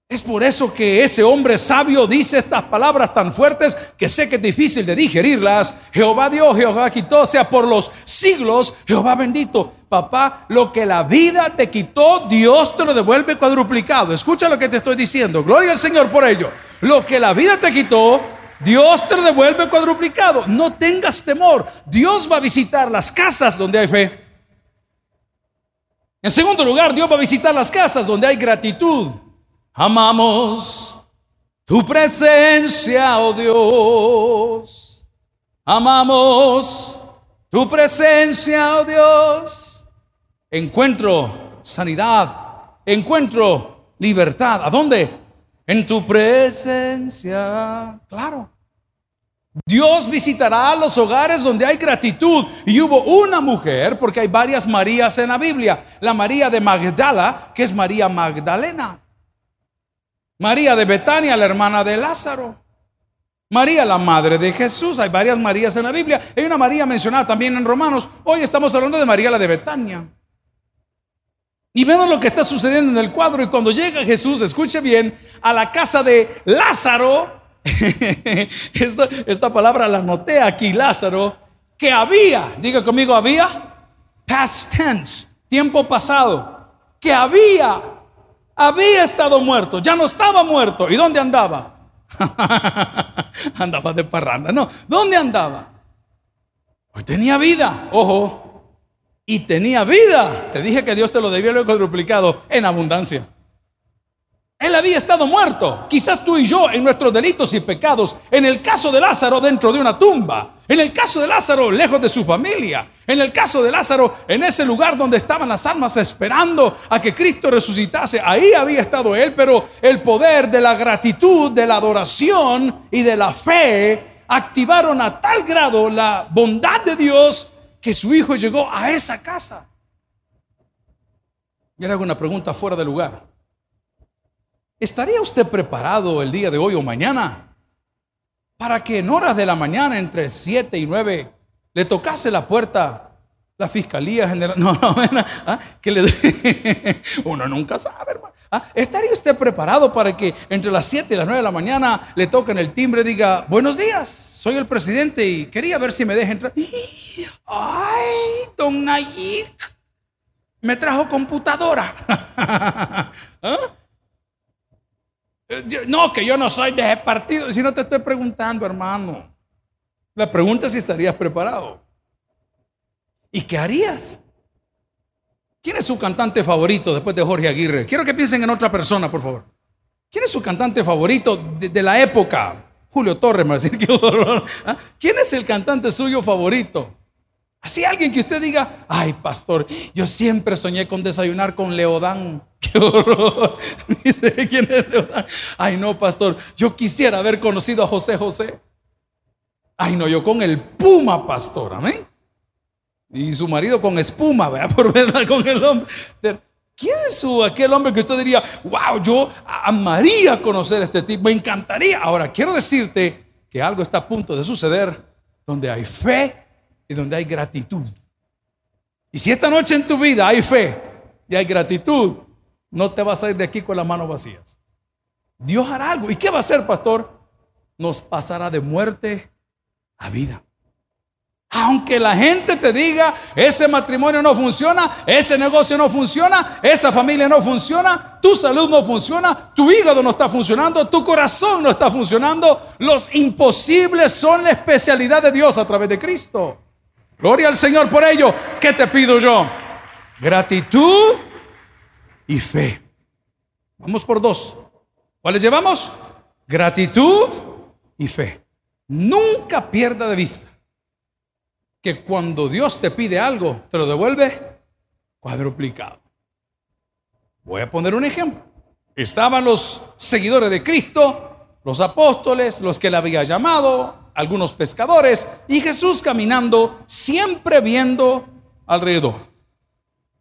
Es 0.07 0.21
por 0.21 0.43
eso 0.43 0.71
que 0.71 1.03
ese 1.03 1.23
hombre 1.23 1.57
sabio 1.57 2.05
dice 2.05 2.37
estas 2.37 2.61
palabras 2.63 3.11
tan 3.11 3.33
fuertes 3.33 3.75
que 3.97 4.07
sé 4.07 4.29
que 4.29 4.35
es 4.35 4.41
difícil 4.41 4.85
de 4.85 4.95
digerirlas. 4.95 5.75
Jehová 5.91 6.29
dio, 6.29 6.53
Jehová 6.53 6.91
quitó, 6.91 7.25
sea 7.25 7.49
por 7.49 7.67
los 7.67 7.89
siglos, 8.03 8.75
Jehová 8.85 9.15
bendito. 9.15 9.73
Papá, 9.89 10.45
lo 10.49 10.71
que 10.71 10.85
la 10.85 11.01
vida 11.01 11.51
te 11.55 11.71
quitó, 11.71 12.27
Dios 12.29 12.77
te 12.77 12.85
lo 12.85 12.93
devuelve 12.93 13.35
cuadruplicado. 13.35 14.13
Escucha 14.13 14.47
lo 14.47 14.59
que 14.59 14.69
te 14.69 14.77
estoy 14.77 14.95
diciendo. 14.95 15.43
Gloria 15.43 15.71
al 15.71 15.77
Señor 15.77 16.09
por 16.09 16.23
ello. 16.23 16.51
Lo 16.81 17.03
que 17.03 17.19
la 17.19 17.33
vida 17.33 17.59
te 17.59 17.73
quitó, 17.73 18.21
Dios 18.59 19.07
te 19.07 19.15
lo 19.15 19.23
devuelve 19.23 19.67
cuadruplicado. 19.69 20.43
No 20.45 20.71
tengas 20.73 21.23
temor. 21.23 21.65
Dios 21.83 22.31
va 22.31 22.37
a 22.37 22.41
visitar 22.41 22.91
las 22.91 23.11
casas 23.11 23.57
donde 23.57 23.79
hay 23.79 23.87
fe. 23.87 24.19
En 26.21 26.29
segundo 26.29 26.63
lugar, 26.63 26.93
Dios 26.93 27.09
va 27.09 27.15
a 27.15 27.19
visitar 27.19 27.55
las 27.55 27.71
casas 27.71 28.05
donde 28.05 28.27
hay 28.27 28.35
gratitud. 28.35 29.24
Amamos 29.77 30.95
tu 31.65 31.85
presencia, 31.85 33.19
oh 33.19 33.33
Dios. 33.33 35.05
Amamos 35.65 36.97
tu 37.49 37.67
presencia, 37.67 38.77
oh 38.77 38.85
Dios. 38.85 39.83
Encuentro 40.49 41.59
sanidad, 41.61 42.77
encuentro 42.85 43.95
libertad. 43.99 44.61
¿A 44.63 44.69
dónde? 44.69 45.19
En 45.67 45.85
tu 45.85 46.05
presencia. 46.05 47.99
Claro. 48.07 48.49
Dios 49.65 50.09
visitará 50.09 50.73
los 50.77 50.97
hogares 50.97 51.43
donde 51.43 51.65
hay 51.65 51.75
gratitud. 51.75 52.45
Y 52.65 52.79
hubo 52.79 53.03
una 53.03 53.41
mujer, 53.41 53.99
porque 53.99 54.21
hay 54.21 54.27
varias 54.27 54.65
Marías 54.65 55.17
en 55.17 55.27
la 55.27 55.37
Biblia. 55.37 55.83
La 55.99 56.13
María 56.13 56.49
de 56.49 56.61
Magdala, 56.61 57.51
que 57.53 57.63
es 57.63 57.73
María 57.73 58.07
Magdalena. 58.07 59.01
María 60.37 60.75
de 60.75 60.85
Betania, 60.85 61.37
la 61.37 61.45
hermana 61.45 61.83
de 61.83 61.97
Lázaro. 61.97 62.63
María, 63.49 63.85
la 63.85 63.97
madre 63.97 64.37
de 64.37 64.51
Jesús. 64.51 64.99
Hay 64.99 65.09
varias 65.09 65.37
Marías 65.37 65.75
en 65.77 65.83
la 65.83 65.91
Biblia. 65.91 66.21
Hay 66.35 66.43
una 66.43 66.57
María 66.57 66.85
mencionada 66.85 67.25
también 67.25 67.55
en 67.55 67.63
Romanos. 67.63 68.09
Hoy 68.23 68.41
estamos 68.41 68.73
hablando 68.75 68.97
de 68.97 69.05
María, 69.05 69.31
la 69.31 69.39
de 69.39 69.47
Betania. 69.47 70.07
Y 71.73 71.83
vemos 71.83 72.09
lo 72.09 72.19
que 72.19 72.27
está 72.27 72.43
sucediendo 72.43 72.91
en 72.91 72.97
el 73.05 73.11
cuadro. 73.11 73.43
Y 73.43 73.47
cuando 73.47 73.71
llega 73.71 74.03
Jesús, 74.03 74.41
escuche 74.41 74.81
bien, 74.81 75.17
a 75.41 75.53
la 75.53 75.71
casa 75.71 76.01
de 76.01 76.41
Lázaro, 76.45 77.41
esta, 78.73 79.09
esta 79.25 79.53
palabra 79.53 79.87
la 79.87 80.01
noté 80.01 80.41
aquí, 80.41 80.73
Lázaro, 80.73 81.37
que 81.77 81.91
había, 81.91 82.53
diga 82.59 82.83
conmigo, 82.83 83.13
había 83.13 83.75
past 84.25 84.75
tense, 84.75 85.27
tiempo 85.47 85.87
pasado, 85.87 86.71
que 86.99 87.13
había, 87.13 87.81
había 88.55 89.03
estado 89.03 89.39
muerto, 89.39 89.79
ya 89.79 89.95
no 89.95 90.05
estaba 90.05 90.43
muerto. 90.43 90.89
¿Y 90.89 90.95
dónde 90.95 91.19
andaba? 91.19 91.75
andaba 93.55 93.93
de 93.93 94.03
parranda, 94.03 94.51
no, 94.51 94.69
¿dónde 94.87 95.17
andaba? 95.17 95.73
Hoy 96.93 97.03
tenía 97.03 97.37
vida, 97.37 97.89
ojo, 97.91 98.45
y 99.25 99.39
tenía 99.39 99.83
vida. 99.83 100.51
Te 100.53 100.61
dije 100.61 100.85
que 100.85 100.95
Dios 100.95 101.11
te 101.11 101.19
lo 101.19 101.29
debía 101.29 101.51
haber 101.51 101.65
cuadruplicado 101.65 102.43
en 102.49 102.65
abundancia. 102.65 103.27
Él 104.57 104.73
había 104.73 104.97
estado 104.97 105.27
muerto, 105.27 105.85
quizás 105.89 106.23
tú 106.23 106.37
y 106.37 106.45
yo 106.45 106.69
en 106.69 106.81
nuestros 106.81 107.11
delitos 107.11 107.53
y 107.53 107.59
pecados, 107.59 108.15
en 108.31 108.45
el 108.45 108.61
caso 108.61 108.89
de 108.89 109.01
Lázaro 109.01 109.41
dentro 109.41 109.73
de 109.73 109.81
una 109.81 109.99
tumba, 109.99 110.55
en 110.65 110.79
el 110.79 110.93
caso 110.93 111.19
de 111.19 111.27
Lázaro 111.27 111.69
lejos 111.69 111.99
de 111.99 112.07
su 112.07 112.23
familia, 112.23 112.87
en 113.05 113.19
el 113.19 113.33
caso 113.33 113.61
de 113.61 113.69
Lázaro 113.69 114.19
en 114.29 114.43
ese 114.43 114.63
lugar 114.63 114.97
donde 114.97 115.17
estaban 115.17 115.49
las 115.49 115.65
almas 115.65 115.97
esperando 115.97 116.77
a 116.89 117.01
que 117.01 117.13
Cristo 117.13 117.51
resucitase, 117.51 118.21
ahí 118.23 118.53
había 118.53 118.79
estado 118.79 119.13
él, 119.13 119.33
pero 119.33 119.67
el 119.81 120.01
poder 120.01 120.49
de 120.49 120.61
la 120.61 120.73
gratitud, 120.75 121.51
de 121.51 121.67
la 121.67 121.75
adoración 121.75 122.87
y 122.91 123.01
de 123.01 123.17
la 123.17 123.33
fe 123.33 124.23
activaron 124.25 125.01
a 125.01 125.19
tal 125.19 125.43
grado 125.43 125.89
la 125.89 126.27
bondad 126.31 126.81
de 126.81 126.95
Dios 126.95 127.49
que 127.81 127.93
su 127.93 128.15
hijo 128.15 128.35
llegó 128.37 128.71
a 128.71 128.89
esa 128.89 129.21
casa. 129.21 129.67
Y 131.77 131.85
le 131.85 131.91
hago 131.91 132.03
una 132.03 132.17
pregunta 132.17 132.53
fuera 132.53 132.77
de 132.77 132.85
lugar. 132.85 133.34
¿Estaría 134.79 135.21
usted 135.21 135.47
preparado 135.47 136.21
el 136.21 136.31
día 136.31 136.51
de 136.51 136.57
hoy 136.57 136.75
o 136.75 136.81
mañana 136.81 137.55
para 138.57 138.83
que 138.83 138.99
en 138.99 139.09
horas 139.09 139.37
de 139.37 139.45
la 139.45 139.55
mañana, 139.55 139.97
entre 139.97 140.27
7 140.27 140.77
y 140.77 140.85
9, 140.85 141.31
le 141.73 141.85
tocase 141.85 142.29
la 142.29 142.45
puerta 142.45 143.11
la 143.57 143.69
Fiscalía 143.69 144.27
General? 144.27 144.55
No, 144.59 144.73
no, 144.73 145.25
¿ah? 145.47 145.59
que 145.79 145.91
le 145.91 146.03
uno 147.23 147.47
nunca 147.47 147.79
sabe, 147.79 148.11
hermano. 148.11 148.33
¿Ah? 148.51 148.65
¿Estaría 148.73 149.13
usted 149.13 149.37
preparado 149.37 149.93
para 149.93 150.15
que 150.17 150.35
entre 150.49 150.69
las 150.69 150.85
7 150.87 151.13
y 151.13 151.17
las 151.17 151.25
9 151.25 151.37
de 151.37 151.43
la 151.43 151.51
mañana 151.51 152.11
le 152.13 152.27
toquen 152.27 152.57
el 152.57 152.73
timbre 152.73 152.99
y 152.99 153.05
diga, 153.05 153.45
buenos 153.47 153.77
días, 153.77 154.09
soy 154.09 154.57
el 154.57 154.65
presidente 154.65 155.25
y 155.25 155.45
quería 155.45 155.77
ver 155.77 155.93
si 155.93 156.03
me 156.03 156.15
deja 156.15 156.33
entrar? 156.33 156.53
Ay, 157.45 158.49
don 158.57 158.83
Nayik, 158.83 159.73
me 160.59 160.75
trajo 160.75 161.07
computadora. 161.07 161.95
¿Ah? 163.41 163.71
Eh, 165.47 165.85
no, 165.87 166.11
que 166.11 166.25
yo 166.25 166.37
no 166.37 166.49
soy 166.49 166.71
de 166.71 166.81
ese 166.81 166.97
partido. 166.97 167.51
Si 167.51 167.61
no 167.61 167.73
te 167.73 167.81
estoy 167.81 167.99
preguntando, 167.99 168.65
hermano. 168.65 169.33
La 170.15 170.31
pregunta 170.31 170.67
es 170.67 170.71
si 170.71 170.77
estarías 170.77 171.15
preparado. 171.15 171.81
¿Y 173.31 173.41
qué 173.41 173.57
harías? 173.57 174.19
¿Quién 175.61 175.77
es 175.77 175.85
su 175.85 175.97
cantante 175.97 176.43
favorito 176.43 176.93
después 176.93 177.15
de 177.15 177.23
Jorge 177.23 177.47
Aguirre? 177.47 177.85
Quiero 177.85 178.05
que 178.05 178.13
piensen 178.13 178.43
en 178.43 178.49
otra 178.49 178.71
persona, 178.71 179.09
por 179.09 179.21
favor. 179.21 179.45
¿Quién 180.11 180.23
es 180.23 180.31
su 180.31 180.41
cantante 180.41 180.83
favorito 180.83 181.35
de, 181.35 181.83
la 181.83 181.99
época? 181.99 182.63
Julio 182.89 183.17
Torres, 183.17 183.45
me 183.45 183.55
decir 183.55 183.77
que 183.77 183.87
¿ah? 184.65 184.77
¿Quién 184.97 185.17
es 185.17 185.33
el 185.33 185.43
cantante 185.43 185.91
suyo 185.91 186.21
favorito? 186.21 186.95
Así 187.65 187.83
alguien 187.83 188.11
que 188.11 188.19
usted 188.19 188.39
diga, 188.39 188.85
ay 188.87 189.13
pastor, 189.13 189.65
yo 189.95 190.05
siempre 190.05 190.55
soñé 190.55 190.87
con 190.87 191.01
desayunar 191.01 191.55
con 191.55 191.75
Leodán. 191.75 192.43
Qué 192.59 192.77
horror. 192.77 193.57
Dice, 194.03 194.47
¿quién 194.47 194.67
es 194.69 194.87
Leodán? 194.87 195.25
Ay 195.57 195.75
no, 195.75 195.97
pastor, 195.97 196.37
yo 196.55 196.75
quisiera 196.75 197.17
haber 197.17 197.39
conocido 197.39 197.83
a 197.83 197.87
José 197.87 198.17
José. 198.17 198.59
Ay 199.75 199.95
no, 199.95 200.07
yo 200.07 200.23
con 200.23 200.43
el 200.43 200.61
Puma, 200.61 201.25
pastor, 201.25 201.73
amén. 201.73 202.05
Y 203.09 203.33
su 203.33 203.47
marido 203.47 203.81
con 203.81 203.97
espuma, 203.97 204.47
vea, 204.49 204.67
por 204.69 204.93
verla 204.93 205.25
con 205.25 205.47
el 205.47 205.63
hombre. 205.63 205.87
¿Quién 206.75 206.95
es 207.07 207.19
su, 207.19 207.43
aquel 207.43 207.73
hombre 207.73 207.91
que 207.91 208.01
usted 208.01 208.17
diría, 208.19 208.43
wow, 208.63 209.01
yo 209.01 209.27
amaría 209.43 210.39
conocer 210.39 210.83
a 210.83 210.85
este 210.85 211.01
tipo, 211.01 211.23
me 211.23 211.31
encantaría? 211.31 211.97
Ahora, 211.97 212.31
quiero 212.31 212.53
decirte 212.53 213.23
que 213.49 213.59
algo 213.59 213.81
está 213.81 213.97
a 213.97 214.07
punto 214.07 214.35
de 214.35 214.43
suceder 214.43 215.01
donde 215.47 215.71
hay 215.71 215.83
fe 215.83 216.44
y 216.87 216.93
donde 216.93 217.15
hay 217.15 217.25
gratitud. 217.25 217.85
Y 219.11 219.19
si 219.19 219.31
esta 219.31 219.49
noche 219.49 219.75
en 219.75 219.87
tu 219.87 219.97
vida 219.97 220.27
hay 220.27 220.41
fe 220.41 220.81
y 221.27 221.35
hay 221.35 221.45
gratitud, 221.45 222.17
no 222.69 222.91
te 222.91 223.01
vas 223.01 223.23
a 223.23 223.29
ir 223.29 223.37
de 223.37 223.45
aquí 223.45 223.61
con 223.61 223.77
las 223.77 223.85
manos 223.85 224.09
vacías. 224.09 224.57
Dios 225.37 225.67
hará 225.69 225.91
algo. 225.91 226.11
¿Y 226.11 226.15
qué 226.15 226.29
va 226.29 226.37
a 226.37 226.39
hacer, 226.39 226.65
pastor? 226.67 227.09
Nos 227.77 228.01
pasará 228.01 228.49
de 228.49 228.59
muerte 228.59 229.31
a 229.97 230.09
vida. 230.09 230.43
Aunque 231.49 231.99
la 231.99 232.15
gente 232.15 232.57
te 232.57 232.73
diga, 232.73 233.13
ese 233.33 233.67
matrimonio 233.69 234.21
no 234.21 234.35
funciona, 234.35 235.03
ese 235.05 235.37
negocio 235.37 235.77
no 235.77 235.89
funciona, 235.89 236.59
esa 236.61 236.91
familia 236.91 237.29
no 237.29 237.41
funciona, 237.41 238.19
tu 238.21 238.35
salud 238.35 238.69
no 238.69 238.83
funciona, 238.83 239.53
tu 239.53 239.71
hígado 239.71 240.03
no 240.03 240.09
está 240.09 240.27
funcionando, 240.27 240.89
tu 240.89 241.01
corazón 241.01 241.63
no 241.63 241.69
está 241.69 241.89
funcionando, 241.89 242.73
los 242.79 243.13
imposibles 243.15 244.11
son 244.11 244.43
la 244.43 244.49
especialidad 244.51 245.23
de 245.23 245.31
Dios 245.31 245.57
a 245.57 245.65
través 245.65 245.87
de 245.87 245.97
Cristo. 245.97 246.64
Gloria 247.17 247.47
al 247.47 247.55
Señor 247.55 247.89
por 247.89 248.03
ello. 248.03 248.33
¿Qué 248.59 248.73
te 248.73 248.87
pido 248.87 249.19
yo? 249.19 249.47
Gratitud 250.19 251.15
y 252.27 252.39
fe. 252.39 252.81
Vamos 253.77 254.05
por 254.05 254.21
dos. 254.21 254.57
¿Cuáles 255.21 255.41
llevamos? 255.41 255.91
Gratitud 256.47 257.29
y 257.97 258.07
fe. 258.07 258.41
Nunca 258.87 259.69
pierda 259.71 260.07
de 260.07 260.15
vista 260.15 260.47
que 261.81 262.03
cuando 262.03 262.49
Dios 262.49 262.79
te 262.79 262.91
pide 262.91 263.19
algo, 263.19 263.63
te 263.69 263.77
lo 263.77 263.85
devuelve 263.85 264.59
cuadruplicado. 265.19 265.99
Voy 267.43 267.61
a 267.61 267.69
poner 267.69 267.95
un 267.95 268.05
ejemplo. 268.05 268.43
Estaban 268.95 269.45
los 269.45 269.81
seguidores 269.97 270.49
de 270.49 270.63
Cristo, 270.63 271.47
los 271.63 271.81
apóstoles, 271.81 272.61
los 272.61 272.79
que 272.79 272.89
le 272.89 272.97
había 272.97 273.23
llamado, 273.23 274.04
algunos 274.15 274.53
pescadores 274.53 275.27
y 275.47 275.61
Jesús 275.61 276.01
caminando, 276.01 276.79
siempre 276.87 277.59
viendo 277.59 278.25
alrededor. 278.65 279.35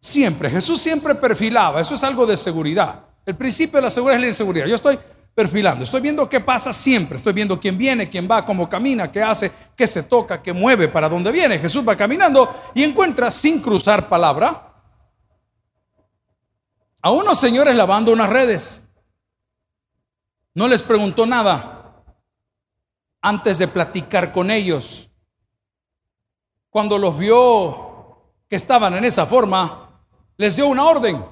Siempre, 0.00 0.50
Jesús 0.50 0.82
siempre 0.82 1.14
perfilaba, 1.14 1.80
eso 1.80 1.94
es 1.94 2.02
algo 2.02 2.26
de 2.26 2.36
seguridad. 2.36 3.06
El 3.24 3.36
principio 3.36 3.78
de 3.78 3.82
la 3.82 3.90
seguridad 3.90 4.16
es 4.16 4.20
la 4.20 4.28
inseguridad. 4.28 4.66
Yo 4.66 4.74
estoy 4.74 4.98
perfilando, 5.34 5.82
estoy 5.82 6.02
viendo 6.02 6.28
qué 6.28 6.40
pasa 6.40 6.72
siempre, 6.72 7.16
estoy 7.16 7.32
viendo 7.32 7.58
quién 7.58 7.78
viene, 7.78 8.10
quién 8.10 8.28
va, 8.30 8.44
cómo 8.44 8.68
camina, 8.68 9.10
qué 9.10 9.22
hace, 9.22 9.50
qué 9.74 9.86
se 9.86 10.02
toca, 10.02 10.42
qué 10.42 10.52
mueve, 10.52 10.88
para 10.88 11.08
dónde 11.08 11.32
viene. 11.32 11.58
Jesús 11.58 11.86
va 11.88 11.96
caminando 11.96 12.50
y 12.74 12.84
encuentra 12.84 13.30
sin 13.30 13.60
cruzar 13.60 14.08
palabra 14.08 14.74
a 17.00 17.10
unos 17.10 17.38
señores 17.38 17.74
lavando 17.74 18.12
unas 18.12 18.28
redes. 18.28 18.82
No 20.54 20.68
les 20.68 20.82
preguntó 20.82 21.26
nada 21.26 21.73
antes 23.24 23.56
de 23.56 23.66
platicar 23.66 24.30
con 24.32 24.50
ellos. 24.50 25.08
Cuando 26.68 26.98
los 26.98 27.18
vio 27.18 28.18
que 28.46 28.56
estaban 28.56 28.94
en 28.96 29.04
esa 29.04 29.24
forma, 29.24 30.04
les 30.36 30.56
dio 30.56 30.66
una 30.66 30.84
orden 30.84 31.24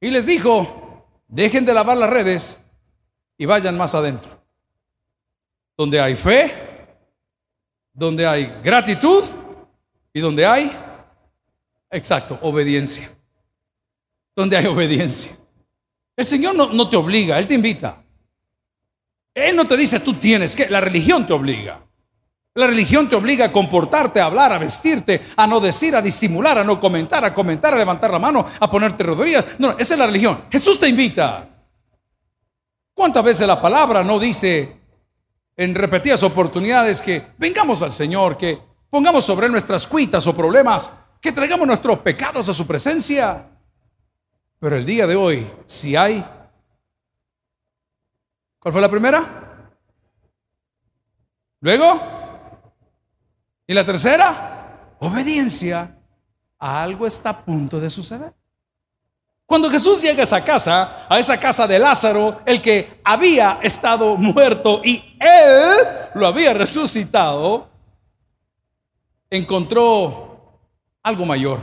y 0.00 0.10
les 0.12 0.24
dijo, 0.24 1.04
dejen 1.26 1.64
de 1.64 1.74
lavar 1.74 1.98
las 1.98 2.08
redes 2.08 2.64
y 3.36 3.44
vayan 3.44 3.76
más 3.76 3.92
adentro. 3.96 4.40
Donde 5.76 6.00
hay 6.00 6.14
fe, 6.14 6.86
donde 7.92 8.24
hay 8.24 8.60
gratitud 8.62 9.24
y 10.12 10.20
donde 10.20 10.46
hay, 10.46 10.78
exacto, 11.90 12.38
obediencia. 12.40 13.10
Donde 14.36 14.56
hay 14.56 14.66
obediencia. 14.66 15.36
El 16.14 16.24
Señor 16.24 16.54
no, 16.54 16.88
te 16.88 16.96
obliga, 16.96 17.36
Él 17.36 17.48
te 17.48 17.54
invita. 17.54 18.03
Él 19.34 19.56
no 19.56 19.66
te 19.66 19.76
dice 19.76 20.00
tú 20.00 20.14
tienes 20.14 20.54
que, 20.54 20.68
la 20.68 20.80
religión 20.80 21.26
te 21.26 21.32
obliga. 21.32 21.84
La 22.56 22.68
religión 22.68 23.08
te 23.08 23.16
obliga 23.16 23.46
a 23.46 23.52
comportarte, 23.52 24.20
a 24.20 24.26
hablar, 24.26 24.52
a 24.52 24.58
vestirte, 24.58 25.20
a 25.36 25.44
no 25.44 25.58
decir, 25.58 25.96
a 25.96 26.00
disimular, 26.00 26.56
a 26.56 26.62
no 26.62 26.78
comentar, 26.78 27.24
a 27.24 27.34
comentar, 27.34 27.74
a 27.74 27.76
levantar 27.76 28.12
la 28.12 28.20
mano, 28.20 28.46
a 28.60 28.70
ponerte 28.70 29.02
rodillas. 29.02 29.44
No, 29.58 29.72
esa 29.72 29.94
es 29.94 29.98
la 29.98 30.06
religión. 30.06 30.44
Jesús 30.52 30.78
te 30.78 30.88
invita. 30.88 31.48
¿Cuántas 32.94 33.24
veces 33.24 33.48
la 33.48 33.60
palabra 33.60 34.04
no 34.04 34.20
dice 34.20 34.76
en 35.56 35.74
repetidas 35.74 36.22
oportunidades 36.22 37.02
que 37.02 37.22
vengamos 37.38 37.82
al 37.82 37.90
Señor, 37.90 38.36
que 38.36 38.56
pongamos 38.88 39.24
sobre 39.24 39.48
nuestras 39.48 39.88
cuitas 39.88 40.24
o 40.28 40.36
problemas, 40.36 40.92
que 41.20 41.32
traigamos 41.32 41.66
nuestros 41.66 41.98
pecados 41.98 42.48
a 42.48 42.54
su 42.54 42.64
presencia? 42.68 43.48
Pero 44.60 44.76
el 44.76 44.86
día 44.86 45.08
de 45.08 45.16
hoy, 45.16 45.50
si 45.66 45.96
hay 45.96 46.24
¿Cuál 48.64 48.72
fue 48.72 48.80
la 48.80 48.90
primera? 48.90 49.70
Luego, 51.60 52.00
¿y 53.66 53.74
la 53.74 53.84
tercera? 53.84 54.96
Obediencia. 55.00 55.98
Algo 56.58 57.06
está 57.06 57.28
a 57.28 57.44
punto 57.44 57.78
de 57.78 57.90
suceder. 57.90 58.32
Cuando 59.44 59.68
Jesús 59.68 60.00
llega 60.00 60.20
a 60.20 60.22
esa 60.22 60.42
casa, 60.42 61.06
a 61.10 61.18
esa 61.18 61.38
casa 61.38 61.66
de 61.66 61.78
Lázaro, 61.78 62.40
el 62.46 62.62
que 62.62 63.02
había 63.04 63.58
estado 63.62 64.16
muerto 64.16 64.80
y 64.82 65.14
él 65.20 65.76
lo 66.14 66.26
había 66.26 66.54
resucitado, 66.54 67.68
encontró 69.28 70.58
algo 71.02 71.26
mayor. 71.26 71.62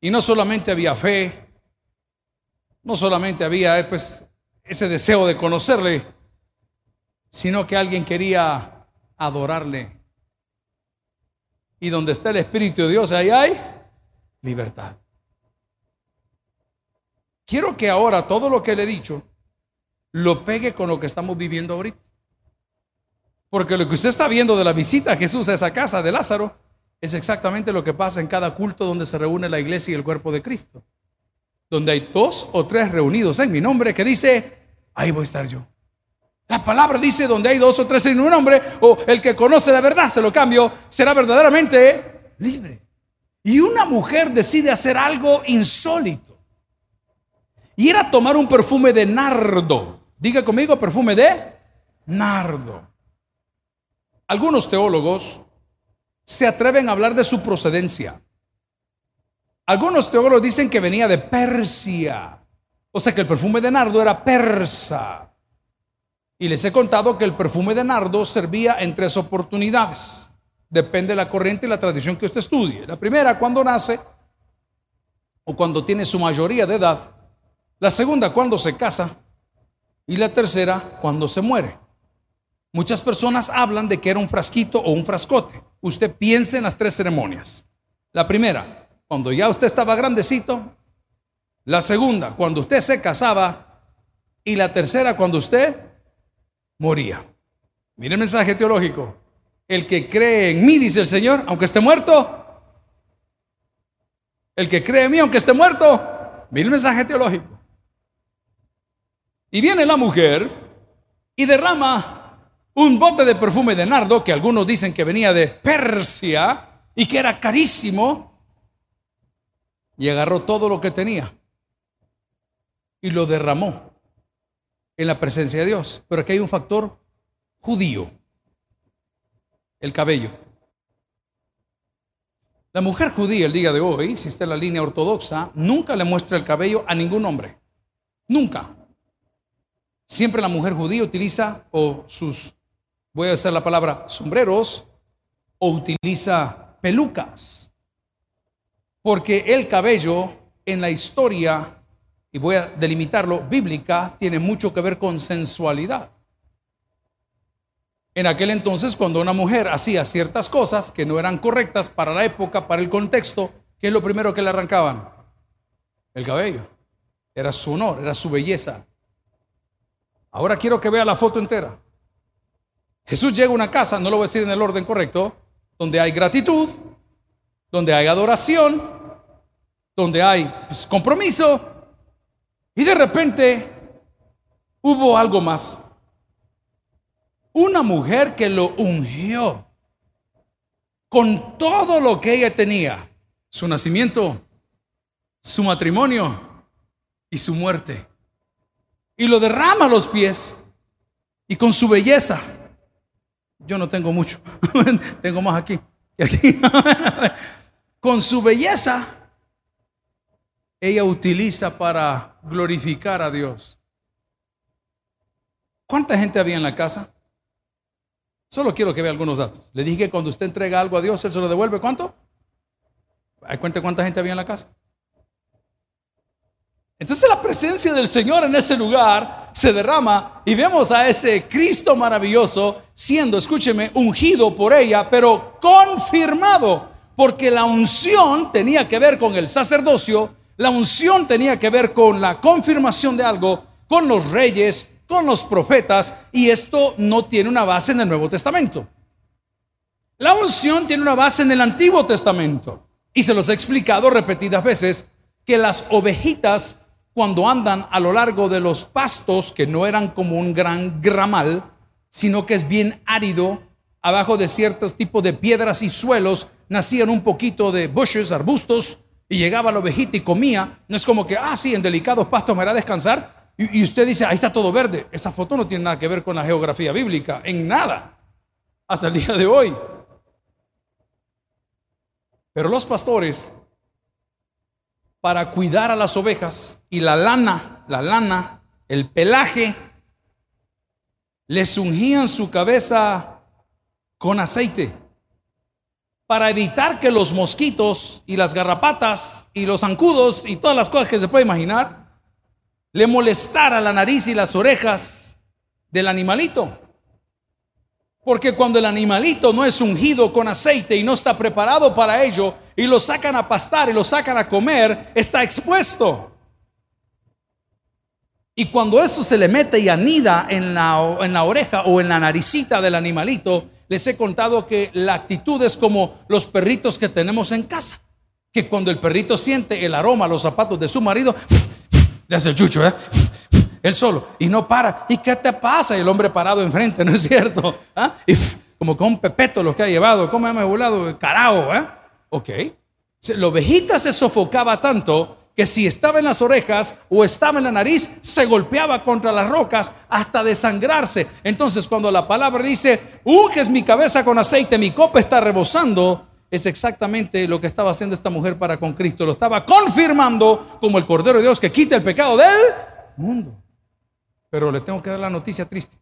Y 0.00 0.10
no 0.10 0.20
solamente 0.20 0.72
había 0.72 0.96
fe, 0.96 1.46
no 2.82 2.96
solamente 2.96 3.44
había 3.44 3.88
pues, 3.88 4.24
ese 4.72 4.88
deseo 4.88 5.26
de 5.26 5.36
conocerle, 5.36 6.06
sino 7.30 7.66
que 7.66 7.76
alguien 7.76 8.04
quería 8.04 8.86
adorarle. 9.16 10.00
Y 11.80 11.90
donde 11.90 12.12
está 12.12 12.30
el 12.30 12.36
Espíritu 12.36 12.82
de 12.82 12.90
Dios, 12.90 13.12
ahí 13.12 13.30
hay 13.30 13.60
libertad. 14.42 14.96
Quiero 17.44 17.76
que 17.76 17.90
ahora 17.90 18.26
todo 18.26 18.48
lo 18.48 18.62
que 18.62 18.74
le 18.76 18.84
he 18.84 18.86
dicho 18.86 19.22
lo 20.12 20.44
pegue 20.44 20.74
con 20.74 20.88
lo 20.88 21.00
que 21.00 21.06
estamos 21.06 21.36
viviendo 21.36 21.74
ahorita. 21.74 21.98
Porque 23.48 23.76
lo 23.76 23.86
que 23.86 23.94
usted 23.94 24.08
está 24.08 24.28
viendo 24.28 24.56
de 24.56 24.64
la 24.64 24.72
visita 24.72 25.12
a 25.12 25.16
Jesús 25.16 25.48
a 25.48 25.54
esa 25.54 25.72
casa 25.72 26.02
de 26.02 26.12
Lázaro 26.12 26.56
es 27.00 27.14
exactamente 27.14 27.72
lo 27.72 27.82
que 27.82 27.92
pasa 27.92 28.20
en 28.20 28.26
cada 28.26 28.54
culto 28.54 28.84
donde 28.84 29.04
se 29.04 29.18
reúne 29.18 29.48
la 29.48 29.60
iglesia 29.60 29.92
y 29.92 29.94
el 29.94 30.04
cuerpo 30.04 30.30
de 30.32 30.40
Cristo. 30.40 30.84
Donde 31.68 31.92
hay 31.92 32.10
dos 32.12 32.46
o 32.52 32.66
tres 32.66 32.90
reunidos 32.90 33.38
en 33.40 33.50
mi 33.50 33.60
nombre 33.60 33.92
que 33.92 34.04
dice, 34.04 34.61
ahí 34.94 35.10
voy 35.10 35.22
a 35.22 35.24
estar 35.24 35.46
yo. 35.46 35.66
La 36.48 36.64
palabra 36.64 36.98
dice 36.98 37.26
donde 37.26 37.48
hay 37.48 37.58
dos 37.58 37.78
o 37.78 37.86
tres 37.86 38.04
en 38.06 38.20
un 38.20 38.30
nombre, 38.30 38.60
o 38.80 38.98
el 39.06 39.20
que 39.22 39.34
conoce 39.34 39.72
la 39.72 39.80
verdad, 39.80 40.10
se 40.10 40.20
lo 40.20 40.32
cambio, 40.32 40.70
será 40.88 41.14
verdaderamente 41.14 42.34
libre. 42.38 42.82
Y 43.42 43.60
una 43.60 43.84
mujer 43.84 44.30
decide 44.32 44.70
hacer 44.70 44.96
algo 44.96 45.42
insólito. 45.46 46.38
Y 47.74 47.88
era 47.88 48.10
tomar 48.10 48.36
un 48.36 48.46
perfume 48.46 48.92
de 48.92 49.06
nardo. 49.06 50.00
Diga 50.18 50.44
conmigo, 50.44 50.78
perfume 50.78 51.14
de 51.14 51.56
nardo. 52.06 52.86
Algunos 54.28 54.68
teólogos 54.68 55.40
se 56.24 56.46
atreven 56.46 56.88
a 56.88 56.92
hablar 56.92 57.14
de 57.14 57.24
su 57.24 57.42
procedencia. 57.42 58.20
Algunos 59.66 60.10
teólogos 60.10 60.42
dicen 60.42 60.68
que 60.68 60.80
venía 60.80 61.08
de 61.08 61.18
Persia. 61.18 62.41
O 62.92 63.00
sea 63.00 63.14
que 63.14 63.22
el 63.22 63.26
perfume 63.26 63.60
de 63.60 63.70
nardo 63.70 64.00
era 64.00 64.22
persa. 64.22 65.30
Y 66.38 66.48
les 66.48 66.64
he 66.64 66.72
contado 66.72 67.16
que 67.16 67.24
el 67.24 67.34
perfume 67.34 67.74
de 67.74 67.82
nardo 67.82 68.24
servía 68.24 68.76
en 68.80 68.94
tres 68.94 69.16
oportunidades. 69.16 70.30
Depende 70.68 71.08
de 71.08 71.16
la 71.16 71.28
corriente 71.28 71.66
y 71.66 71.68
la 71.68 71.80
tradición 71.80 72.16
que 72.16 72.26
usted 72.26 72.40
estudie. 72.40 72.86
La 72.86 72.98
primera, 72.98 73.38
cuando 73.38 73.64
nace 73.64 73.98
o 75.44 75.56
cuando 75.56 75.84
tiene 75.84 76.04
su 76.04 76.18
mayoría 76.18 76.66
de 76.66 76.76
edad. 76.76 77.10
La 77.78 77.90
segunda, 77.90 78.32
cuando 78.32 78.58
se 78.58 78.76
casa. 78.76 79.16
Y 80.06 80.16
la 80.16 80.32
tercera, 80.32 80.98
cuando 81.00 81.28
se 81.28 81.40
muere. 81.40 81.78
Muchas 82.72 83.00
personas 83.00 83.50
hablan 83.50 83.88
de 83.88 84.00
que 84.00 84.10
era 84.10 84.18
un 84.18 84.28
frasquito 84.28 84.80
o 84.80 84.92
un 84.92 85.04
frascote. 85.04 85.62
Usted 85.80 86.14
piense 86.14 86.58
en 86.58 86.64
las 86.64 86.76
tres 86.76 86.94
ceremonias. 86.94 87.66
La 88.12 88.26
primera, 88.26 88.88
cuando 89.06 89.32
ya 89.32 89.48
usted 89.48 89.66
estaba 89.66 89.94
grandecito. 89.94 90.74
La 91.64 91.80
segunda, 91.80 92.34
cuando 92.34 92.60
usted 92.60 92.80
se 92.80 93.00
casaba. 93.00 93.68
Y 94.44 94.56
la 94.56 94.72
tercera, 94.72 95.16
cuando 95.16 95.38
usted 95.38 95.76
moría. 96.78 97.24
Mire 97.96 98.14
el 98.14 98.18
mensaje 98.18 98.54
teológico. 98.54 99.16
El 99.68 99.86
que 99.86 100.08
cree 100.08 100.50
en 100.50 100.66
mí, 100.66 100.78
dice 100.78 101.00
el 101.00 101.06
Señor, 101.06 101.44
aunque 101.46 101.66
esté 101.66 101.80
muerto. 101.80 102.38
El 104.56 104.68
que 104.68 104.82
cree 104.82 105.04
en 105.04 105.12
mí, 105.12 105.18
aunque 105.20 105.38
esté 105.38 105.52
muerto. 105.52 106.46
Mire 106.50 106.64
el 106.64 106.70
mensaje 106.70 107.04
teológico. 107.04 107.60
Y 109.50 109.60
viene 109.60 109.86
la 109.86 109.96
mujer 109.96 110.50
y 111.36 111.46
derrama 111.46 112.50
un 112.74 112.98
bote 112.98 113.24
de 113.24 113.36
perfume 113.36 113.76
de 113.76 113.86
nardo 113.86 114.24
que 114.24 114.32
algunos 114.32 114.66
dicen 114.66 114.92
que 114.92 115.04
venía 115.04 115.32
de 115.32 115.46
Persia 115.46 116.68
y 116.96 117.06
que 117.06 117.18
era 117.18 117.38
carísimo. 117.38 118.32
Y 119.96 120.08
agarró 120.08 120.42
todo 120.42 120.68
lo 120.68 120.80
que 120.80 120.90
tenía 120.90 121.32
y 123.02 123.10
lo 123.10 123.26
derramó 123.26 123.92
en 124.96 125.06
la 125.08 125.20
presencia 125.20 125.60
de 125.60 125.66
Dios. 125.66 126.02
Pero 126.08 126.22
aquí 126.22 126.32
hay 126.32 126.38
un 126.38 126.48
factor 126.48 126.98
judío, 127.60 128.10
el 129.80 129.92
cabello. 129.92 130.30
La 132.72 132.80
mujer 132.80 133.10
judía 133.10 133.44
el 133.44 133.52
día 133.52 133.72
de 133.72 133.80
hoy, 133.80 134.16
si 134.16 134.28
está 134.28 134.44
en 134.44 134.50
la 134.50 134.56
línea 134.56 134.82
ortodoxa, 134.82 135.50
nunca 135.54 135.94
le 135.94 136.04
muestra 136.04 136.38
el 136.38 136.44
cabello 136.44 136.84
a 136.86 136.94
ningún 136.94 137.24
hombre. 137.26 137.58
Nunca. 138.28 138.74
Siempre 140.06 140.40
la 140.40 140.48
mujer 140.48 140.72
judía 140.72 141.02
utiliza 141.02 141.66
o 141.70 142.04
sus, 142.06 142.54
voy 143.12 143.28
a 143.28 143.32
decir 143.32 143.52
la 143.52 143.62
palabra, 143.62 144.04
sombreros 144.08 144.86
o 145.58 145.70
utiliza 145.70 146.78
pelucas. 146.80 147.70
Porque 149.02 149.54
el 149.54 149.68
cabello 149.68 150.30
en 150.64 150.80
la 150.80 150.88
historia, 150.88 151.81
y 152.32 152.38
voy 152.38 152.56
a 152.56 152.66
delimitarlo, 152.66 153.42
bíblica, 153.42 154.16
tiene 154.18 154.38
mucho 154.38 154.72
que 154.72 154.80
ver 154.80 154.98
con 154.98 155.20
sensualidad. 155.20 156.10
En 158.14 158.26
aquel 158.26 158.50
entonces, 158.50 158.96
cuando 158.96 159.20
una 159.20 159.34
mujer 159.34 159.68
hacía 159.68 160.04
ciertas 160.04 160.48
cosas 160.48 160.90
que 160.90 161.04
no 161.04 161.18
eran 161.18 161.38
correctas 161.38 161.88
para 161.88 162.14
la 162.14 162.24
época, 162.24 162.66
para 162.66 162.80
el 162.80 162.88
contexto, 162.88 163.52
¿qué 163.78 163.88
es 163.88 163.92
lo 163.92 164.02
primero 164.02 164.32
que 164.32 164.42
le 164.42 164.48
arrancaban? 164.48 165.08
El 166.14 166.24
cabello. 166.24 166.66
Era 167.34 167.52
su 167.52 167.72
honor, 167.72 168.00
era 168.00 168.14
su 168.14 168.28
belleza. 168.28 168.86
Ahora 170.30 170.56
quiero 170.56 170.80
que 170.80 170.90
vea 170.90 171.04
la 171.04 171.16
foto 171.16 171.38
entera. 171.38 171.78
Jesús 173.04 173.34
llega 173.34 173.48
a 173.48 173.54
una 173.54 173.70
casa, 173.70 173.98
no 173.98 174.10
lo 174.10 174.16
voy 174.18 174.24
a 174.24 174.28
decir 174.28 174.42
en 174.42 174.50
el 174.50 174.62
orden 174.62 174.84
correcto, 174.84 175.34
donde 175.78 176.00
hay 176.00 176.12
gratitud, 176.12 176.68
donde 177.70 177.92
hay 177.92 178.06
adoración, 178.06 178.82
donde 179.96 180.22
hay 180.22 180.52
pues, 180.68 180.86
compromiso, 180.86 181.71
y 182.74 182.84
de 182.84 182.94
repente 182.94 183.70
hubo 184.80 185.16
algo 185.16 185.40
más. 185.40 185.78
Una 187.52 187.82
mujer 187.82 188.34
que 188.34 188.48
lo 188.48 188.74
ungió 188.76 189.66
con 191.08 191.58
todo 191.58 192.00
lo 192.00 192.20
que 192.20 192.34
ella 192.34 192.54
tenía, 192.54 193.10
su 193.50 193.68
nacimiento, 193.68 194.40
su 195.42 195.62
matrimonio 195.62 196.40
y 197.28 197.36
su 197.36 197.54
muerte 197.54 198.06
y 199.16 199.28
lo 199.28 199.38
derrama 199.38 199.84
a 199.84 199.88
los 199.88 200.08
pies 200.08 200.56
y 201.46 201.56
con 201.56 201.72
su 201.72 201.88
belleza. 201.88 202.40
Yo 203.58 203.78
no 203.78 203.88
tengo 203.88 204.12
mucho, 204.12 204.40
tengo 205.22 205.42
más 205.42 205.56
aquí 205.56 205.78
aquí. 206.18 206.60
con 208.00 208.20
su 208.20 208.42
belleza, 208.42 209.06
ella 210.82 211.04
utiliza 211.04 211.78
para 211.78 212.34
glorificar 212.42 213.22
a 213.22 213.30
Dios. 213.30 213.78
¿Cuánta 215.86 216.18
gente 216.18 216.40
había 216.40 216.56
en 216.56 216.62
la 216.64 216.74
casa? 216.74 217.14
Solo 218.48 218.74
quiero 218.74 218.92
que 218.92 219.00
vea 219.00 219.12
algunos 219.12 219.38
datos. 219.38 219.70
Le 219.74 219.84
dije 219.84 219.98
que 219.98 220.10
cuando 220.10 220.28
usted 220.28 220.46
entrega 220.46 220.80
algo 220.80 220.96
a 220.96 221.00
Dios, 221.00 221.24
Él 221.24 221.30
se 221.30 221.38
lo 221.38 221.48
devuelve. 221.48 221.80
¿Cuánto? 221.80 222.12
Cuente 223.60 223.80
cuánta 223.80 224.02
gente 224.02 224.18
había 224.18 224.32
en 224.32 224.38
la 224.38 224.44
casa. 224.44 224.74
Entonces 226.98 227.28
la 227.28 227.40
presencia 227.40 227.92
del 227.92 228.08
Señor 228.08 228.42
en 228.42 228.56
ese 228.56 228.76
lugar 228.76 229.50
se 229.52 229.72
derrama 229.72 230.42
y 230.44 230.56
vemos 230.56 230.90
a 230.90 231.08
ese 231.08 231.46
Cristo 231.46 231.94
maravilloso 231.94 232.82
siendo, 232.92 233.38
escúcheme, 233.38 233.92
ungido 233.94 234.56
por 234.56 234.72
ella, 234.72 235.08
pero 235.08 235.60
confirmado, 235.60 236.90
porque 237.14 237.52
la 237.52 237.62
unción 237.62 238.50
tenía 238.50 238.88
que 238.88 238.98
ver 238.98 239.16
con 239.16 239.36
el 239.36 239.46
sacerdocio, 239.46 240.41
la 240.56 240.70
unción 240.70 241.26
tenía 241.26 241.58
que 241.58 241.70
ver 241.70 241.92
con 241.92 242.20
la 242.20 242.40
confirmación 242.40 243.16
de 243.16 243.24
algo, 243.24 243.64
con 243.88 244.08
los 244.08 244.30
reyes, 244.30 244.88
con 245.06 245.26
los 245.26 245.44
profetas, 245.44 246.14
y 246.32 246.50
esto 246.50 246.94
no 246.98 247.24
tiene 247.24 247.48
una 247.48 247.64
base 247.64 247.92
en 247.92 248.00
el 248.00 248.08
Nuevo 248.08 248.28
Testamento. 248.28 248.86
La 250.18 250.34
unción 250.34 250.86
tiene 250.86 251.02
una 251.02 251.14
base 251.14 251.42
en 251.42 251.52
el 251.52 251.60
Antiguo 251.60 252.06
Testamento. 252.06 252.86
Y 253.12 253.24
se 253.24 253.34
los 253.34 253.48
he 253.48 253.52
explicado 253.52 254.08
repetidas 254.08 254.64
veces 254.64 255.10
que 255.44 255.58
las 255.58 255.84
ovejitas 255.90 256.78
cuando 257.12 257.48
andan 257.48 257.86
a 257.90 258.00
lo 258.00 258.12
largo 258.12 258.48
de 258.48 258.60
los 258.60 258.84
pastos, 258.84 259.52
que 259.52 259.66
no 259.66 259.86
eran 259.86 260.08
como 260.08 260.38
un 260.38 260.54
gran 260.54 261.02
gramal, 261.02 261.64
sino 262.08 262.46
que 262.46 262.54
es 262.54 262.66
bien 262.66 263.02
árido, 263.04 263.60
abajo 264.00 264.36
de 264.36 264.48
ciertos 264.48 264.94
tipos 264.94 265.22
de 265.22 265.34
piedras 265.34 265.82
y 265.82 265.88
suelos, 265.88 266.46
nacían 266.68 267.10
un 267.10 267.22
poquito 267.22 267.70
de 267.70 267.88
bushes, 267.88 268.32
arbustos, 268.32 268.98
y 269.32 269.38
llegaba 269.38 269.72
la 269.72 269.78
ovejita 269.78 270.18
y 270.18 270.20
comía. 270.20 270.80
No 270.86 270.94
es 270.94 271.06
como 271.06 271.26
que, 271.26 271.38
ah, 271.38 271.56
sí, 271.56 271.74
en 271.74 271.80
delicados 271.80 272.28
pastos 272.28 272.54
me 272.54 272.60
hará 272.60 272.74
descansar. 272.74 273.50
Y, 273.56 273.78
y 273.80 273.82
usted 273.82 274.06
dice, 274.06 274.26
ahí 274.26 274.34
está 274.34 274.52
todo 274.52 274.70
verde. 274.70 275.06
Esa 275.10 275.32
foto 275.32 275.56
no 275.56 275.66
tiene 275.66 275.84
nada 275.84 275.98
que 275.98 276.06
ver 276.06 276.22
con 276.22 276.36
la 276.36 276.44
geografía 276.44 276.92
bíblica, 276.92 277.40
en 277.42 277.66
nada, 277.66 278.18
hasta 278.86 279.08
el 279.08 279.14
día 279.14 279.34
de 279.34 279.46
hoy. 279.46 279.74
Pero 282.52 282.68
los 282.68 282.84
pastores 282.84 283.50
para 285.22 285.50
cuidar 285.50 285.90
a 285.90 285.96
las 285.96 286.14
ovejas 286.18 286.84
y 286.90 287.00
la 287.00 287.16
lana, 287.16 287.86
la 287.88 288.02
lana, 288.02 288.62
el 288.86 289.08
pelaje, 289.08 289.74
les 291.46 291.78
ungían 291.78 292.28
su 292.28 292.50
cabeza 292.50 293.40
con 294.18 294.40
aceite 294.40 294.92
para 296.32 296.48
evitar 296.48 296.98
que 296.98 297.10
los 297.10 297.30
mosquitos 297.30 298.22
y 298.24 298.38
las 298.38 298.54
garrapatas 298.54 299.44
y 299.52 299.66
los 299.66 299.82
zancudos 299.82 300.44
y 300.46 300.56
todas 300.56 300.74
las 300.74 300.88
cosas 300.88 301.06
que 301.06 301.20
se 301.20 301.28
puede 301.28 301.44
imaginar 301.44 302.06
le 302.90 303.06
molestara 303.06 303.82
la 303.82 303.92
nariz 303.92 304.26
y 304.28 304.32
las 304.32 304.56
orejas 304.56 305.36
del 305.90 306.08
animalito. 306.08 306.80
Porque 308.24 308.56
cuando 308.56 308.78
el 308.78 308.86
animalito 308.86 309.52
no 309.52 309.62
es 309.62 309.78
ungido 309.82 310.32
con 310.32 310.48
aceite 310.48 310.96
y 310.96 311.02
no 311.02 311.12
está 311.12 311.36
preparado 311.36 311.94
para 311.94 312.24
ello, 312.24 312.54
y 312.74 312.86
lo 312.86 312.98
sacan 312.98 313.36
a 313.36 313.46
pastar 313.46 313.90
y 313.90 313.92
lo 313.92 314.02
sacan 314.02 314.38
a 314.38 314.48
comer, 314.48 315.12
está 315.14 315.42
expuesto. 315.42 316.34
Y 318.54 318.70
cuando 318.70 319.02
eso 319.02 319.22
se 319.22 319.36
le 319.36 319.48
mete 319.48 319.78
y 319.80 319.90
anida 319.90 320.46
en 320.48 320.72
la, 320.72 321.18
en 321.20 321.34
la 321.34 321.44
oreja 321.44 321.82
o 321.82 322.00
en 322.00 322.08
la 322.08 322.18
naricita 322.18 322.80
del 322.80 322.94
animalito, 322.94 323.66
les 323.92 324.06
he 324.06 324.16
contado 324.16 324.66
que 324.66 324.90
la 324.94 325.12
actitud 325.12 325.62
es 325.62 325.76
como 325.76 326.14
los 326.26 326.46
perritos 326.46 326.96
que 326.98 327.10
tenemos 327.10 327.52
en 327.52 327.64
casa. 327.64 328.00
Que 328.50 328.66
cuando 328.66 328.90
el 328.90 328.98
perrito 328.98 329.36
siente 329.36 329.84
el 329.84 329.94
aroma 329.94 330.26
los 330.26 330.40
zapatos 330.40 330.80
de 330.80 330.88
su 330.88 331.02
marido, 331.02 331.34
le 332.26 332.34
hace 332.34 332.48
el 332.48 332.54
chucho, 332.54 332.86
¿eh? 332.86 332.94
él 333.82 333.94
solo, 333.94 334.28
y 334.38 334.46
no 334.46 334.66
para. 334.66 335.04
¿Y 335.10 335.18
qué 335.18 335.36
te 335.36 335.52
pasa? 335.52 335.94
Y 335.94 336.00
el 336.00 336.08
hombre 336.08 336.30
parado 336.30 336.62
enfrente, 336.62 337.04
¿no 337.04 337.12
es 337.12 337.20
cierto? 337.20 337.80
¿Ah? 337.94 338.14
Como 338.78 338.96
con 338.96 339.08
un 339.08 339.18
pepeto 339.20 339.62
lo 339.62 339.76
que 339.76 339.82
ha 339.82 339.88
llevado, 339.88 340.30
¿cómo 340.30 340.46
llama 340.46 340.64
volado? 340.64 341.18
Carao, 341.18 341.74
¿eh? 341.74 341.86
Ok. 342.30 342.48
La 343.36 343.46
ovejita 343.46 343.98
se 343.98 344.10
sofocaba 344.10 344.80
tanto 344.80 345.36
que 345.54 345.66
si 345.66 345.86
estaba 345.86 346.18
en 346.18 346.24
las 346.24 346.40
orejas 346.40 346.98
o 347.10 347.24
estaba 347.24 347.58
en 347.58 347.64
la 347.64 347.72
nariz, 347.72 348.18
se 348.22 348.46
golpeaba 348.46 349.02
contra 349.02 349.32
las 349.32 349.48
rocas 349.48 349.92
hasta 350.08 350.42
desangrarse. 350.42 351.26
Entonces, 351.44 351.86
cuando 351.86 352.10
la 352.10 352.26
palabra 352.26 352.62
dice, 352.62 353.00
unges 353.24 353.68
mi 353.68 353.82
cabeza 353.82 354.24
con 354.24 354.38
aceite, 354.38 354.78
mi 354.78 354.92
copa 354.92 355.20
está 355.20 355.40
rebosando, 355.40 356.26
es 356.50 356.66
exactamente 356.66 357.46
lo 357.46 357.60
que 357.60 357.66
estaba 357.66 357.90
haciendo 357.90 358.14
esta 358.14 358.30
mujer 358.30 358.58
para 358.58 358.78
con 358.78 358.92
Cristo. 358.92 359.24
Lo 359.24 359.32
estaba 359.32 359.64
confirmando 359.64 360.78
como 360.80 360.98
el 360.98 361.06
Cordero 361.06 361.38
de 361.38 361.44
Dios 361.44 361.60
que 361.60 361.72
quita 361.72 361.96
el 361.96 362.02
pecado 362.02 362.36
del 362.36 362.56
mundo. 363.16 363.62
Pero 364.50 364.70
le 364.70 364.80
tengo 364.80 365.02
que 365.02 365.10
dar 365.10 365.20
la 365.20 365.30
noticia 365.30 365.64
triste. 365.66 365.96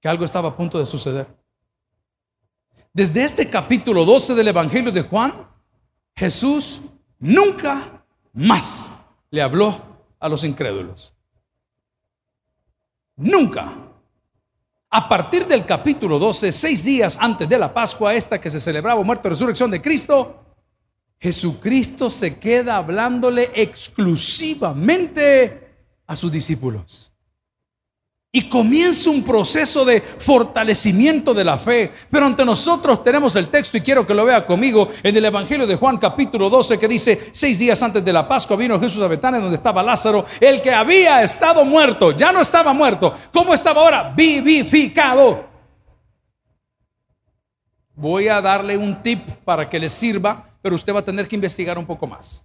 Que 0.00 0.08
algo 0.08 0.24
estaba 0.24 0.50
a 0.50 0.56
punto 0.56 0.78
de 0.78 0.84
suceder. 0.84 1.26
Desde 2.92 3.24
este 3.24 3.48
capítulo 3.48 4.04
12 4.04 4.34
del 4.34 4.48
Evangelio 4.48 4.92
de 4.92 5.00
Juan, 5.00 5.48
Jesús 6.14 6.82
nunca 7.22 8.04
más 8.34 8.90
le 9.30 9.40
habló 9.40 9.80
a 10.18 10.28
los 10.28 10.44
incrédulos. 10.44 11.14
Nunca. 13.16 13.72
A 14.90 15.08
partir 15.08 15.46
del 15.46 15.64
capítulo 15.64 16.18
12, 16.18 16.52
seis 16.52 16.84
días 16.84 17.16
antes 17.18 17.48
de 17.48 17.58
la 17.58 17.72
Pascua, 17.72 18.14
esta 18.14 18.38
que 18.40 18.50
se 18.50 18.60
celebraba 18.60 19.02
muerte 19.02 19.28
y 19.28 19.30
resurrección 19.30 19.70
de 19.70 19.80
Cristo, 19.80 20.40
Jesucristo 21.18 22.10
se 22.10 22.38
queda 22.38 22.76
hablándole 22.76 23.50
exclusivamente 23.54 25.70
a 26.06 26.16
sus 26.16 26.32
discípulos. 26.32 27.11
Y 28.34 28.48
comienza 28.48 29.10
un 29.10 29.22
proceso 29.22 29.84
de 29.84 30.00
fortalecimiento 30.00 31.34
de 31.34 31.44
la 31.44 31.58
fe. 31.58 31.92
Pero 32.10 32.24
ante 32.24 32.46
nosotros 32.46 33.04
tenemos 33.04 33.36
el 33.36 33.48
texto 33.48 33.76
y 33.76 33.82
quiero 33.82 34.06
que 34.06 34.14
lo 34.14 34.24
vea 34.24 34.46
conmigo 34.46 34.88
en 35.02 35.14
el 35.14 35.26
Evangelio 35.26 35.66
de 35.66 35.76
Juan 35.76 35.98
capítulo 35.98 36.48
12 36.48 36.78
que 36.78 36.88
dice, 36.88 37.30
seis 37.32 37.58
días 37.58 37.82
antes 37.82 38.02
de 38.02 38.10
la 38.10 38.26
Pascua 38.26 38.56
vino 38.56 38.80
Jesús 38.80 39.02
a 39.02 39.06
Betania 39.08 39.38
donde 39.38 39.56
estaba 39.56 39.82
Lázaro, 39.82 40.24
el 40.40 40.62
que 40.62 40.72
había 40.72 41.22
estado 41.22 41.62
muerto, 41.66 42.12
ya 42.12 42.32
no 42.32 42.40
estaba 42.40 42.72
muerto. 42.72 43.14
¿Cómo 43.30 43.52
estaba 43.52 43.82
ahora? 43.82 44.14
Vivificado. 44.16 45.44
Voy 47.94 48.28
a 48.28 48.40
darle 48.40 48.78
un 48.78 49.02
tip 49.02 49.28
para 49.44 49.68
que 49.68 49.78
le 49.78 49.90
sirva, 49.90 50.56
pero 50.62 50.74
usted 50.74 50.94
va 50.94 51.00
a 51.00 51.04
tener 51.04 51.28
que 51.28 51.36
investigar 51.36 51.76
un 51.76 51.84
poco 51.84 52.06
más. 52.06 52.42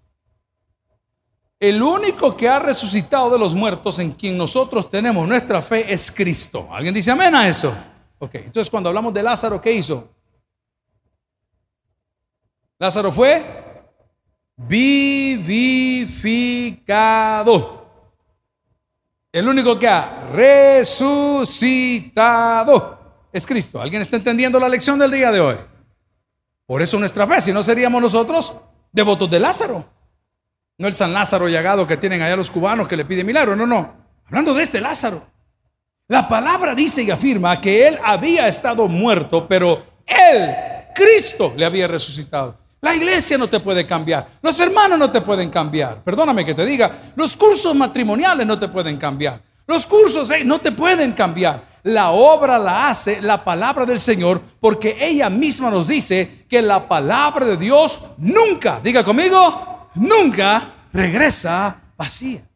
El 1.60 1.82
único 1.82 2.38
que 2.38 2.48
ha 2.48 2.60
resucitado 2.60 3.32
de 3.32 3.40
los 3.40 3.56
muertos 3.56 3.98
en 3.98 4.12
quien 4.12 4.38
nosotros 4.38 4.90
tenemos 4.90 5.28
nuestra 5.28 5.62
fe 5.62 5.92
es 5.92 6.12
Cristo. 6.12 6.68
¿Alguien 6.72 6.94
dice 6.94 7.10
amén 7.10 7.34
a 7.34 7.48
eso? 7.48 7.76
Ok, 8.20 8.36
entonces 8.36 8.70
cuando 8.70 8.90
hablamos 8.90 9.12
de 9.14 9.24
Lázaro, 9.24 9.60
¿qué 9.60 9.72
hizo? 9.72 10.08
Lázaro 12.78 13.12
fue 13.12 13.66
vivificado. 14.56 15.98
El 19.32 19.48
único 19.48 19.80
que 19.80 19.88
ha 19.88 20.30
resucitado 20.32 21.08
es 23.32 23.48
Cristo. 23.48 23.82
¿Alguien 23.82 24.04
está 24.04 24.18
entendiendo 24.18 24.60
la 24.60 24.70
lección 24.70 25.00
del 25.00 25.10
día 25.12 25.32
de 25.32 25.40
hoy? 25.40 25.58
Por 26.68 26.84
eso 26.84 27.00
nuestra 27.00 27.26
fe, 27.26 27.42
si 27.42 27.52
no 27.52 27.64
seríamos 27.64 28.00
nosotros 28.02 28.54
devotos 28.92 29.30
de 29.30 29.40
Lázaro. 29.40 29.97
No 30.80 30.88
el 30.88 30.94
San 30.94 31.12
Lázaro 31.12 31.50
llagado 31.50 31.88
que 31.88 31.98
tienen 31.98 32.22
allá 32.22 32.36
los 32.36 32.52
cubanos 32.52 32.88
que 32.88 32.96
le 32.96 33.04
pide 33.04 33.24
milagro, 33.24 33.56
no, 33.56 33.66
no. 33.66 33.96
Hablando 34.28 34.54
de 34.54 34.62
este 34.62 34.80
Lázaro. 34.80 35.26
La 36.08 36.28
palabra 36.28 36.76
dice 36.76 37.02
y 37.02 37.10
afirma 37.10 37.60
que 37.60 37.88
él 37.88 38.00
había 38.04 38.48
estado 38.48 38.88
muerto, 38.88 39.48
pero 39.48 39.84
él, 40.06 40.56
Cristo, 40.94 41.52
le 41.58 41.66
había 41.66 41.88
resucitado. 41.88 42.56
La 42.80 42.96
iglesia 42.96 43.40
no 43.40 43.48
te 43.48 43.60
puede 43.60 43.88
cambiar. 43.88 44.28
Los 44.42 44.60
hermanos 44.60 45.00
no 45.00 45.12
te 45.12 45.22
pueden 45.22 45.50
cambiar. 45.50 46.04
Perdóname 46.04 46.46
que 46.46 46.54
te 46.54 46.64
diga, 46.64 47.12
los 47.16 47.36
cursos 47.36 47.76
matrimoniales 47.76 48.46
no 48.46 48.60
te 48.60 48.68
pueden 48.68 48.98
cambiar. 48.98 49.42
Los 49.66 49.88
cursos 49.88 50.32
no 50.46 50.62
te 50.62 50.72
pueden 50.72 51.14
cambiar. 51.14 51.64
La 51.84 52.12
obra 52.12 52.60
la 52.60 52.90
hace 52.90 53.20
la 53.22 53.44
palabra 53.44 53.84
del 53.86 54.00
Señor 54.00 54.40
porque 54.60 54.96
ella 55.00 55.30
misma 55.30 55.72
nos 55.72 55.88
dice 55.88 56.46
que 56.48 56.62
la 56.62 56.88
palabra 56.88 57.48
de 57.48 57.58
Dios 57.58 58.00
nunca, 58.18 58.80
diga 58.82 59.04
conmigo, 59.04 59.77
nunca 59.98 60.74
regresa 60.94 61.82
vacía. 61.98 62.48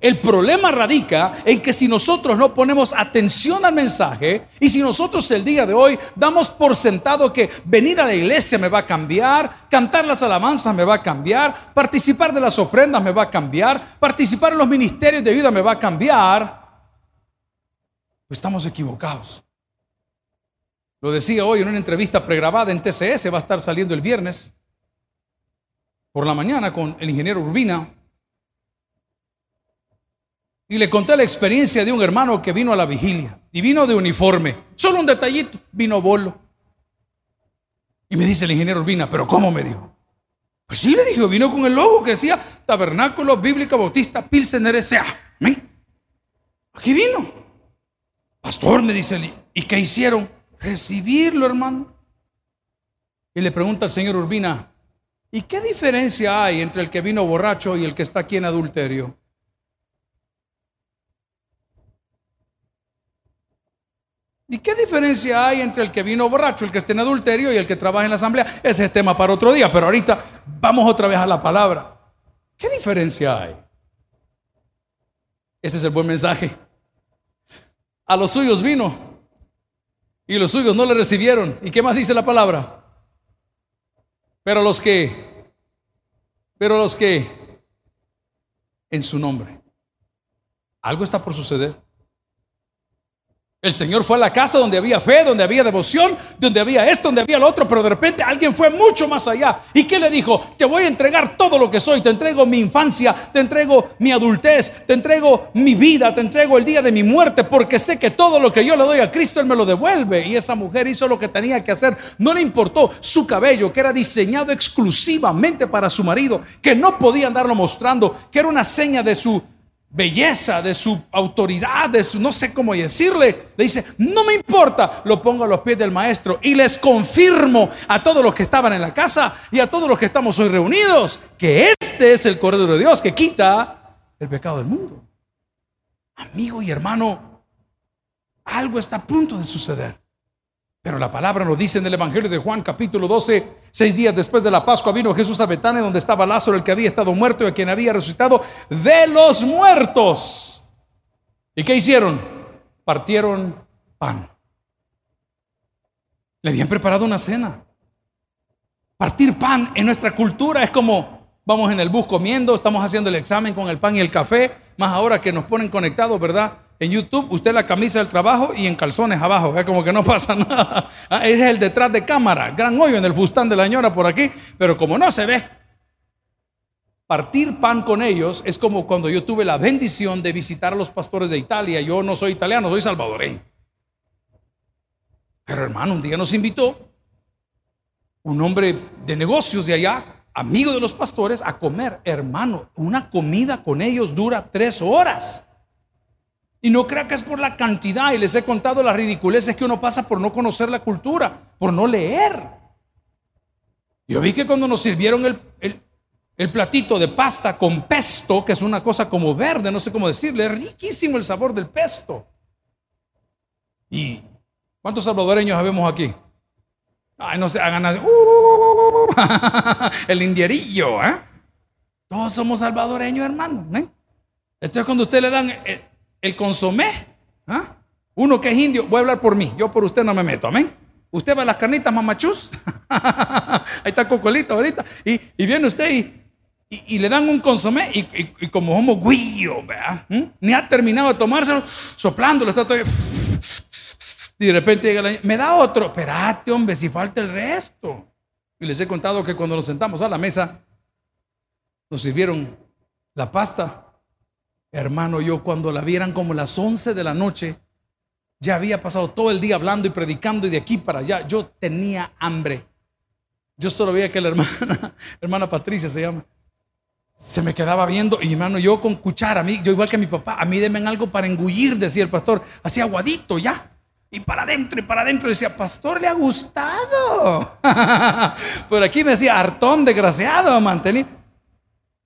El 0.00 0.20
problema 0.20 0.70
radica 0.70 1.34
en 1.44 1.60
que 1.60 1.72
si 1.72 1.88
nosotros 1.88 2.36
no 2.36 2.52
ponemos 2.52 2.92
atención 2.92 3.64
al 3.64 3.74
mensaje 3.74 4.46
y 4.60 4.68
si 4.68 4.80
nosotros 4.80 5.30
el 5.30 5.44
día 5.44 5.64
de 5.66 5.72
hoy 5.72 5.98
damos 6.14 6.50
por 6.50 6.74
sentado 6.74 7.32
que 7.32 7.48
venir 7.64 8.00
a 8.00 8.06
la 8.06 8.14
iglesia 8.14 8.58
me 8.58 8.68
va 8.68 8.80
a 8.80 8.86
cambiar, 8.86 9.68
cantar 9.70 10.04
las 10.04 10.22
alabanzas 10.22 10.74
me 10.74 10.84
va 10.84 10.94
a 10.94 11.02
cambiar, 11.02 11.72
participar 11.72 12.34
de 12.34 12.40
las 12.40 12.58
ofrendas 12.58 13.02
me 13.02 13.12
va 13.12 13.22
a 13.22 13.30
cambiar, 13.30 13.98
participar 13.98 14.52
en 14.52 14.58
los 14.58 14.68
ministerios 14.68 15.22
de 15.22 15.30
ayuda 15.30 15.50
me 15.50 15.62
va 15.62 15.72
a 15.72 15.78
cambiar, 15.78 16.64
pues 18.26 18.38
estamos 18.38 18.66
equivocados. 18.66 19.44
Lo 21.00 21.12
decía 21.12 21.44
hoy 21.44 21.60
en 21.60 21.68
una 21.68 21.78
entrevista 21.78 22.24
pregrabada 22.24 22.72
en 22.72 22.82
TCS, 22.82 23.32
va 23.32 23.38
a 23.38 23.40
estar 23.40 23.60
saliendo 23.60 23.94
el 23.94 24.00
viernes 24.00 24.54
por 26.14 26.28
la 26.28 26.32
mañana 26.32 26.72
con 26.72 26.96
el 27.00 27.10
ingeniero 27.10 27.40
Urbina 27.40 27.92
y 30.68 30.78
le 30.78 30.88
conté 30.88 31.16
la 31.16 31.24
experiencia 31.24 31.84
de 31.84 31.90
un 31.90 32.00
hermano 32.00 32.40
que 32.40 32.52
vino 32.52 32.72
a 32.72 32.76
la 32.76 32.86
vigilia 32.86 33.40
y 33.50 33.60
vino 33.60 33.84
de 33.84 33.96
uniforme. 33.96 34.56
Solo 34.76 35.00
un 35.00 35.06
detallito, 35.06 35.58
vino 35.72 36.00
bolo. 36.00 36.38
Y 38.08 38.16
me 38.16 38.26
dice 38.26 38.44
el 38.44 38.52
ingeniero 38.52 38.78
Urbina, 38.78 39.10
¿pero 39.10 39.26
cómo 39.26 39.50
me 39.50 39.64
dijo? 39.64 39.92
Pues 40.66 40.78
sí, 40.78 40.94
le 40.94 41.04
dije, 41.04 41.26
vino 41.26 41.50
con 41.50 41.66
el 41.66 41.74
logo 41.74 42.04
que 42.04 42.12
decía 42.12 42.40
Tabernáculo 42.64 43.38
Bíblico 43.38 43.76
Bautista 43.76 44.24
Pilsener 44.24 44.76
S.A. 44.76 45.04
Aquí 46.74 46.92
vino. 46.92 47.28
Pastor, 48.40 48.82
me 48.82 48.92
dice 48.92 49.34
¿y 49.52 49.62
qué 49.64 49.80
hicieron? 49.80 50.30
Recibirlo, 50.60 51.44
hermano. 51.44 51.92
Y 53.34 53.40
le 53.40 53.50
pregunta 53.50 53.86
al 53.86 53.90
señor 53.90 54.14
Urbina, 54.14 54.73
¿Y 55.34 55.42
qué 55.42 55.60
diferencia 55.60 56.44
hay 56.44 56.60
entre 56.60 56.80
el 56.80 56.88
que 56.88 57.00
vino 57.00 57.26
borracho 57.26 57.76
y 57.76 57.84
el 57.84 57.92
que 57.92 58.04
está 58.04 58.20
aquí 58.20 58.36
en 58.36 58.44
adulterio? 58.44 59.18
¿Y 64.46 64.58
qué 64.58 64.76
diferencia 64.76 65.48
hay 65.48 65.60
entre 65.60 65.82
el 65.82 65.90
que 65.90 66.04
vino 66.04 66.28
borracho, 66.28 66.64
el 66.64 66.70
que 66.70 66.78
está 66.78 66.92
en 66.92 67.00
adulterio 67.00 67.52
y 67.52 67.56
el 67.56 67.66
que 67.66 67.74
trabaja 67.74 68.04
en 68.04 68.10
la 68.10 68.14
asamblea? 68.14 68.60
Ese 68.62 68.84
es 68.84 68.92
tema 68.92 69.16
para 69.16 69.32
otro 69.32 69.52
día, 69.52 69.68
pero 69.72 69.86
ahorita 69.86 70.22
vamos 70.60 70.88
otra 70.88 71.08
vez 71.08 71.18
a 71.18 71.26
la 71.26 71.42
palabra. 71.42 71.98
¿Qué 72.56 72.68
diferencia 72.68 73.36
hay? 73.36 73.56
Ese 75.60 75.78
es 75.78 75.82
el 75.82 75.90
buen 75.90 76.06
mensaje. 76.06 76.56
A 78.06 78.16
los 78.16 78.30
suyos 78.30 78.62
vino 78.62 78.96
y 80.28 80.38
los 80.38 80.52
suyos 80.52 80.76
no 80.76 80.84
le 80.84 80.94
recibieron. 80.94 81.58
¿Y 81.60 81.72
qué 81.72 81.82
más 81.82 81.96
dice 81.96 82.14
la 82.14 82.24
palabra? 82.24 82.83
Pero 84.44 84.62
los 84.62 84.80
que, 84.80 85.52
pero 86.58 86.76
los 86.76 86.94
que, 86.94 87.26
en 88.90 89.02
su 89.02 89.18
nombre, 89.18 89.60
algo 90.82 91.02
está 91.02 91.24
por 91.24 91.32
suceder. 91.32 91.74
El 93.64 93.72
Señor 93.72 94.04
fue 94.04 94.16
a 94.16 94.20
la 94.20 94.30
casa 94.30 94.58
donde 94.58 94.76
había 94.76 95.00
fe, 95.00 95.24
donde 95.24 95.42
había 95.42 95.64
devoción, 95.64 96.18
donde 96.38 96.60
había 96.60 96.86
esto, 96.90 97.08
donde 97.08 97.22
había 97.22 97.38
lo 97.38 97.48
otro, 97.48 97.66
pero 97.66 97.82
de 97.82 97.88
repente 97.88 98.22
alguien 98.22 98.54
fue 98.54 98.68
mucho 98.68 99.08
más 99.08 99.26
allá. 99.26 99.60
¿Y 99.72 99.84
qué 99.84 99.98
le 99.98 100.10
dijo? 100.10 100.48
Te 100.58 100.66
voy 100.66 100.82
a 100.82 100.86
entregar 100.86 101.34
todo 101.38 101.56
lo 101.56 101.70
que 101.70 101.80
soy, 101.80 102.02
te 102.02 102.10
entrego 102.10 102.44
mi 102.44 102.60
infancia, 102.60 103.14
te 103.32 103.40
entrego 103.40 103.92
mi 104.00 104.12
adultez, 104.12 104.84
te 104.86 104.92
entrego 104.92 105.48
mi 105.54 105.74
vida, 105.74 106.14
te 106.14 106.20
entrego 106.20 106.58
el 106.58 106.64
día 106.66 106.82
de 106.82 106.92
mi 106.92 107.02
muerte, 107.02 107.44
porque 107.44 107.78
sé 107.78 107.98
que 107.98 108.10
todo 108.10 108.38
lo 108.38 108.52
que 108.52 108.66
yo 108.66 108.76
le 108.76 108.84
doy 108.84 109.00
a 109.00 109.10
Cristo, 109.10 109.40
Él 109.40 109.46
me 109.46 109.56
lo 109.56 109.64
devuelve. 109.64 110.28
Y 110.28 110.36
esa 110.36 110.54
mujer 110.54 110.86
hizo 110.86 111.08
lo 111.08 111.18
que 111.18 111.28
tenía 111.28 111.64
que 111.64 111.72
hacer. 111.72 111.96
No 112.18 112.34
le 112.34 112.42
importó 112.42 112.90
su 113.00 113.26
cabello, 113.26 113.72
que 113.72 113.80
era 113.80 113.94
diseñado 113.94 114.52
exclusivamente 114.52 115.66
para 115.66 115.88
su 115.88 116.04
marido, 116.04 116.42
que 116.60 116.76
no 116.76 116.98
podía 116.98 117.28
andarlo 117.28 117.54
mostrando, 117.54 118.14
que 118.30 118.40
era 118.40 118.48
una 118.48 118.62
seña 118.62 119.02
de 119.02 119.14
su 119.14 119.42
belleza, 119.94 120.60
de 120.60 120.74
su 120.74 121.00
autoridad, 121.12 121.88
de 121.88 122.02
su 122.02 122.18
no 122.18 122.32
sé 122.32 122.52
cómo 122.52 122.74
decirle. 122.74 123.50
Le 123.56 123.64
dice, 123.64 123.84
no 123.98 124.24
me 124.24 124.34
importa, 124.34 125.02
lo 125.04 125.22
pongo 125.22 125.44
a 125.44 125.46
los 125.46 125.60
pies 125.60 125.78
del 125.78 125.92
maestro 125.92 126.40
y 126.42 126.54
les 126.54 126.76
confirmo 126.76 127.70
a 127.86 128.02
todos 128.02 128.22
los 128.22 128.34
que 128.34 128.42
estaban 128.42 128.72
en 128.72 128.82
la 128.82 128.92
casa 128.92 129.34
y 129.52 129.60
a 129.60 129.70
todos 129.70 129.88
los 129.88 129.98
que 129.98 130.06
estamos 130.06 130.38
hoy 130.40 130.48
reunidos 130.48 131.20
que 131.38 131.70
este 131.70 132.12
es 132.12 132.26
el 132.26 132.38
Cordero 132.38 132.72
de 132.72 132.80
Dios 132.80 133.00
que 133.00 133.14
quita 133.14 133.98
el 134.18 134.28
pecado 134.28 134.58
del 134.58 134.66
mundo. 134.66 135.04
Amigo 136.16 136.60
y 136.60 136.70
hermano, 136.70 137.44
algo 138.44 138.78
está 138.78 138.96
a 138.96 139.06
punto 139.06 139.38
de 139.38 139.44
suceder. 139.44 140.03
Pero 140.84 140.98
la 140.98 141.10
palabra 141.10 141.46
lo 141.46 141.56
dice 141.56 141.78
en 141.78 141.86
el 141.86 141.94
Evangelio 141.94 142.28
de 142.28 142.36
Juan 142.36 142.60
capítulo 142.60 143.08
12, 143.08 143.52
seis 143.70 143.96
días 143.96 144.14
después 144.14 144.42
de 144.44 144.50
la 144.50 144.62
Pascua 144.62 144.92
vino 144.92 145.14
Jesús 145.14 145.40
a 145.40 145.46
Betania 145.46 145.80
donde 145.80 145.98
estaba 145.98 146.26
Lázaro 146.26 146.58
el 146.58 146.62
que 146.62 146.72
había 146.72 146.90
estado 146.90 147.14
muerto 147.14 147.42
y 147.42 147.46
a 147.46 147.54
quien 147.54 147.70
había 147.70 147.94
resucitado 147.94 148.42
de 148.68 149.06
los 149.06 149.42
muertos. 149.44 150.62
¿Y 151.54 151.64
qué 151.64 151.74
hicieron? 151.74 152.20
Partieron 152.84 153.56
pan. 153.96 154.28
Le 156.42 156.50
habían 156.50 156.68
preparado 156.68 157.06
una 157.06 157.18
cena. 157.18 157.64
Partir 158.98 159.38
pan 159.38 159.72
en 159.74 159.86
nuestra 159.86 160.14
cultura 160.14 160.62
es 160.64 160.70
como 160.70 161.40
vamos 161.46 161.72
en 161.72 161.80
el 161.80 161.88
bus 161.88 162.06
comiendo, 162.06 162.54
estamos 162.54 162.84
haciendo 162.84 163.08
el 163.08 163.16
examen 163.16 163.54
con 163.54 163.70
el 163.70 163.78
pan 163.78 163.96
y 163.96 164.00
el 164.00 164.10
café, 164.10 164.54
más 164.76 164.92
ahora 164.92 165.18
que 165.18 165.32
nos 165.32 165.44
ponen 165.44 165.70
conectados, 165.70 166.20
¿verdad? 166.20 166.58
En 166.78 166.90
YouTube, 166.90 167.30
usted 167.30 167.52
la 167.52 167.66
camisa 167.66 168.00
del 168.00 168.08
trabajo 168.08 168.52
y 168.54 168.66
en 168.66 168.74
calzones 168.74 169.20
abajo, 169.22 169.56
es 169.56 169.64
como 169.64 169.84
que 169.84 169.92
no 169.92 170.02
pasa 170.04 170.34
nada. 170.34 170.90
Ah, 171.08 171.26
es 171.26 171.40
el 171.40 171.58
detrás 171.58 171.92
de 171.92 172.04
cámara, 172.04 172.50
gran 172.50 172.80
hoyo 172.80 172.96
en 172.96 173.04
el 173.04 173.14
fustán 173.14 173.48
de 173.48 173.56
la 173.56 173.64
señora 173.64 173.92
por 173.92 174.06
aquí, 174.06 174.30
pero 174.58 174.76
como 174.76 174.98
no 174.98 175.10
se 175.10 175.24
ve, 175.26 175.44
partir 177.06 177.60
pan 177.60 177.82
con 177.82 178.02
ellos 178.02 178.42
es 178.44 178.58
como 178.58 178.86
cuando 178.86 179.08
yo 179.08 179.24
tuve 179.24 179.44
la 179.44 179.58
bendición 179.58 180.22
de 180.22 180.32
visitar 180.32 180.72
a 180.72 180.76
los 180.76 180.90
pastores 180.90 181.30
de 181.30 181.38
Italia. 181.38 181.80
Yo 181.80 182.02
no 182.02 182.16
soy 182.16 182.32
italiano, 182.32 182.68
soy 182.68 182.82
salvadoreño. 182.82 183.42
Pero 185.44 185.62
hermano, 185.62 185.92
un 185.92 186.02
día 186.02 186.16
nos 186.16 186.32
invitó 186.32 186.90
un 188.22 188.40
hombre 188.40 188.78
de 189.06 189.14
negocios 189.14 189.66
de 189.66 189.74
allá, 189.74 190.24
amigo 190.32 190.72
de 190.72 190.80
los 190.80 190.94
pastores, 190.94 191.42
a 191.44 191.58
comer. 191.58 192.00
Hermano, 192.04 192.70
una 192.74 193.10
comida 193.10 193.62
con 193.62 193.82
ellos 193.82 194.14
dura 194.14 194.50
tres 194.50 194.80
horas. 194.80 195.43
Y 196.64 196.70
no 196.70 196.86
crea 196.86 197.06
que 197.06 197.12
es 197.12 197.20
por 197.20 197.38
la 197.38 197.58
cantidad. 197.58 198.12
Y 198.12 198.16
les 198.16 198.34
he 198.34 198.42
contado 198.42 198.82
las 198.82 198.96
ridiculeces 198.96 199.54
que 199.54 199.66
uno 199.66 199.82
pasa 199.82 200.08
por 200.08 200.18
no 200.18 200.32
conocer 200.32 200.70
la 200.70 200.78
cultura, 200.78 201.52
por 201.58 201.70
no 201.70 201.86
leer. 201.86 202.42
Yo 204.08 204.18
vi 204.18 204.32
que 204.32 204.46
cuando 204.46 204.66
nos 204.66 204.80
sirvieron 204.80 205.26
el, 205.26 205.82
el, 206.38 206.50
platito 206.50 206.98
de 206.98 207.08
pasta 207.08 207.58
con 207.58 207.82
pesto, 207.82 208.42
que 208.46 208.52
es 208.52 208.62
una 208.62 208.82
cosa 208.82 209.10
como 209.10 209.34
verde, 209.34 209.70
no 209.70 209.78
sé 209.78 209.92
cómo 209.92 210.08
decirle, 210.08 210.46
es 210.46 210.52
riquísimo 210.52 211.18
el 211.18 211.22
sabor 211.22 211.52
del 211.52 211.66
pesto. 211.66 212.26
¿Y 213.90 214.22
cuántos 214.80 215.04
salvadoreños 215.04 215.58
habemos 215.58 215.92
aquí? 215.92 216.14
Ay, 217.18 217.38
no 217.38 217.50
sé, 217.50 217.60
hagan 217.60 217.84
así. 217.84 217.98
el 220.08 220.22
indierillo, 220.22 221.04
¿eh? 221.04 221.20
Todos 222.08 222.32
somos 222.32 222.60
salvadoreños, 222.60 223.26
hermano. 223.26 223.66
¿eh? 223.78 223.86
Cuando 224.82 225.02
usted 225.02 225.20
le 225.20 225.28
dan 225.28 225.50
eh, 225.50 225.90
el 226.24 226.34
consomé. 226.34 226.90
¿ah? 227.46 227.76
Uno 228.14 228.40
que 228.40 228.48
es 228.48 228.56
indio, 228.56 228.86
voy 228.86 228.96
a 228.96 229.00
hablar 229.00 229.20
por 229.20 229.36
mí, 229.36 229.52
yo 229.58 229.70
por 229.70 229.84
usted 229.84 230.02
no 230.02 230.14
me 230.14 230.22
meto, 230.22 230.46
amén. 230.46 230.72
Usted 231.10 231.36
va 231.36 231.42
a 231.42 231.44
las 231.44 231.56
carnitas 231.56 231.92
mamachus, 231.92 232.50
ahí 232.88 233.60
está 233.84 234.08
Cocolita 234.08 234.54
ahorita, 234.54 234.84
y, 235.04 235.20
viene 235.44 235.66
usted 235.66 236.12
y, 236.70 236.98
le 236.98 237.08
dan 237.08 237.28
un 237.28 237.40
consomé 237.40 237.90
y, 237.92 238.48
como 238.48 238.76
homo 238.76 238.98
guillo, 238.98 239.56
¿Mm? 240.08 240.22
ni 240.40 240.54
ha 240.54 240.66
terminado 240.66 241.08
de 241.08 241.14
tomárselo, 241.14 241.62
soplándolo, 241.66 242.50
está 242.50 242.64
todavía... 242.66 242.90
Y 244.36 244.46
de 244.46 244.52
repente 244.52 244.88
llega 244.88 245.02
la 245.02 245.18
me 245.22 245.36
da 245.36 245.54
otro, 245.54 245.86
espérate 245.86 246.50
hombre, 246.50 246.74
si 246.74 246.88
falta 246.88 247.20
el 247.20 247.28
resto. 247.28 248.08
Y 248.58 248.66
les 248.66 248.80
he 248.80 248.88
contado 248.88 249.22
que 249.22 249.36
cuando 249.36 249.54
nos 249.54 249.66
sentamos 249.66 250.02
a 250.02 250.08
la 250.08 250.18
mesa, 250.18 250.60
nos 251.88 252.02
sirvieron 252.02 252.56
la 253.14 253.30
pasta 253.30 253.83
Hermano, 254.74 255.20
yo 255.20 255.44
cuando 255.44 255.70
la 255.70 255.82
vieran 255.82 256.10
como 256.10 256.34
las 256.34 256.58
11 256.58 256.94
de 256.94 257.04
la 257.04 257.14
noche, 257.14 257.56
ya 258.40 258.56
había 258.56 258.80
pasado 258.80 259.08
todo 259.08 259.30
el 259.30 259.40
día 259.40 259.54
hablando 259.54 259.86
y 259.86 259.92
predicando 259.92 260.48
y 260.48 260.50
de 260.50 260.56
aquí 260.56 260.78
para 260.78 260.98
allá. 260.98 261.24
Yo 261.28 261.46
tenía 261.46 262.10
hambre. 262.18 262.66
Yo 263.56 263.70
solo 263.70 263.92
veía 263.92 264.10
que 264.10 264.20
la 264.20 264.30
hermana, 264.30 264.96
hermana 265.20 265.48
Patricia 265.48 265.88
se 265.88 266.00
llama, 266.00 266.26
se 267.16 267.40
me 267.40 267.54
quedaba 267.54 267.86
viendo 267.86 268.18
y 268.20 268.32
hermano, 268.32 268.58
yo 268.58 268.80
con 268.80 268.96
cuchara, 268.96 269.42
a 269.42 269.44
mí, 269.44 269.60
yo 269.62 269.70
igual 269.70 269.88
que 269.88 269.96
mi 269.96 270.08
papá, 270.08 270.38
a 270.40 270.44
mí 270.44 270.58
denme 270.58 270.80
algo 270.88 271.06
para 271.06 271.28
engullir, 271.28 271.76
decía 271.76 272.02
el 272.02 272.10
pastor, 272.10 272.42
así 272.64 272.80
aguadito 272.80 273.38
ya. 273.38 273.70
Y 274.10 274.18
para 274.18 274.42
adentro 274.42 274.80
y 274.80 274.82
para 274.82 275.02
adentro 275.02 275.28
decía, 275.28 275.56
pastor, 275.56 276.00
le 276.00 276.08
ha 276.08 276.14
gustado. 276.14 277.58
Por 278.68 278.82
aquí 278.82 279.04
me 279.04 279.12
decía, 279.12 279.38
hartón 279.38 279.84
desgraciado, 279.84 280.60
mantenir. 280.60 281.06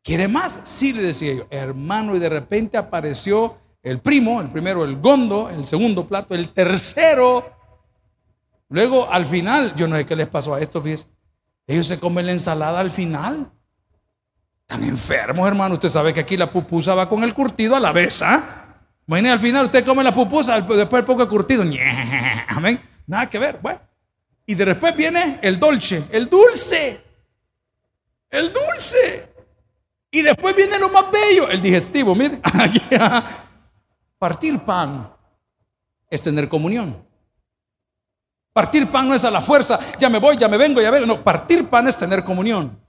¿Quiere 0.02 0.28
más? 0.28 0.60
Sí, 0.64 0.92
le 0.92 1.02
decía 1.02 1.34
yo, 1.34 1.46
hermano, 1.50 2.16
y 2.16 2.18
de 2.18 2.28
repente 2.28 2.76
apareció 2.76 3.58
el 3.82 4.00
primo, 4.00 4.40
el 4.40 4.50
primero 4.50 4.84
el 4.84 5.00
gondo, 5.00 5.50
el 5.50 5.66
segundo 5.66 6.06
plato, 6.06 6.34
el 6.34 6.50
tercero. 6.50 7.50
Luego, 8.68 9.10
al 9.10 9.26
final, 9.26 9.74
yo 9.76 9.88
no 9.88 9.96
sé 9.96 10.06
qué 10.06 10.16
les 10.16 10.28
pasó 10.28 10.54
a 10.54 10.60
estos, 10.60 10.82
fíjense, 10.82 11.06
ellos 11.66 11.86
se 11.86 11.98
comen 11.98 12.26
la 12.26 12.32
ensalada 12.32 12.80
al 12.80 12.90
final. 12.90 13.50
Están 14.62 14.84
enfermos, 14.84 15.46
hermano. 15.46 15.74
Usted 15.74 15.88
sabe 15.88 16.12
que 16.12 16.20
aquí 16.20 16.36
la 16.36 16.50
pupusa 16.50 16.94
va 16.94 17.08
con 17.08 17.22
el 17.24 17.34
curtido 17.34 17.76
a 17.76 17.80
la 17.80 17.92
vez, 17.92 18.22
¿ah? 18.22 18.58
Bueno, 19.06 19.32
al 19.32 19.38
final 19.38 19.64
usted 19.64 19.84
come 19.84 20.04
la 20.04 20.12
pupusa, 20.12 20.54
después 20.60 20.78
el 20.78 21.04
poco 21.04 21.26
curtido. 21.28 21.62
Amén. 22.48 22.80
Nada 23.06 23.28
que 23.28 23.38
ver. 23.38 23.58
Bueno. 23.62 23.80
Y 24.44 24.54
de 24.54 24.64
después 24.64 24.96
viene 24.96 25.38
el 25.42 25.58
dolce, 25.58 26.04
el 26.10 26.28
dulce. 26.28 27.02
El 28.30 28.52
dulce. 28.52 29.27
Y 30.10 30.22
después 30.22 30.54
viene 30.56 30.78
lo 30.78 30.88
más 30.88 31.10
bello, 31.10 31.48
el 31.48 31.60
digestivo. 31.60 32.14
Mire, 32.14 32.40
partir 34.18 34.58
pan 34.60 35.12
es 36.10 36.22
tener 36.22 36.48
comunión. 36.48 37.06
Partir 38.52 38.90
pan 38.90 39.08
no 39.08 39.14
es 39.14 39.24
a 39.24 39.30
la 39.30 39.40
fuerza, 39.40 39.78
ya 40.00 40.08
me 40.08 40.18
voy, 40.18 40.36
ya 40.36 40.48
me 40.48 40.56
vengo, 40.56 40.80
ya 40.80 40.90
vengo. 40.90 41.06
No, 41.06 41.22
partir 41.22 41.68
pan 41.68 41.86
es 41.86 41.96
tener 41.96 42.24
comunión. 42.24 42.80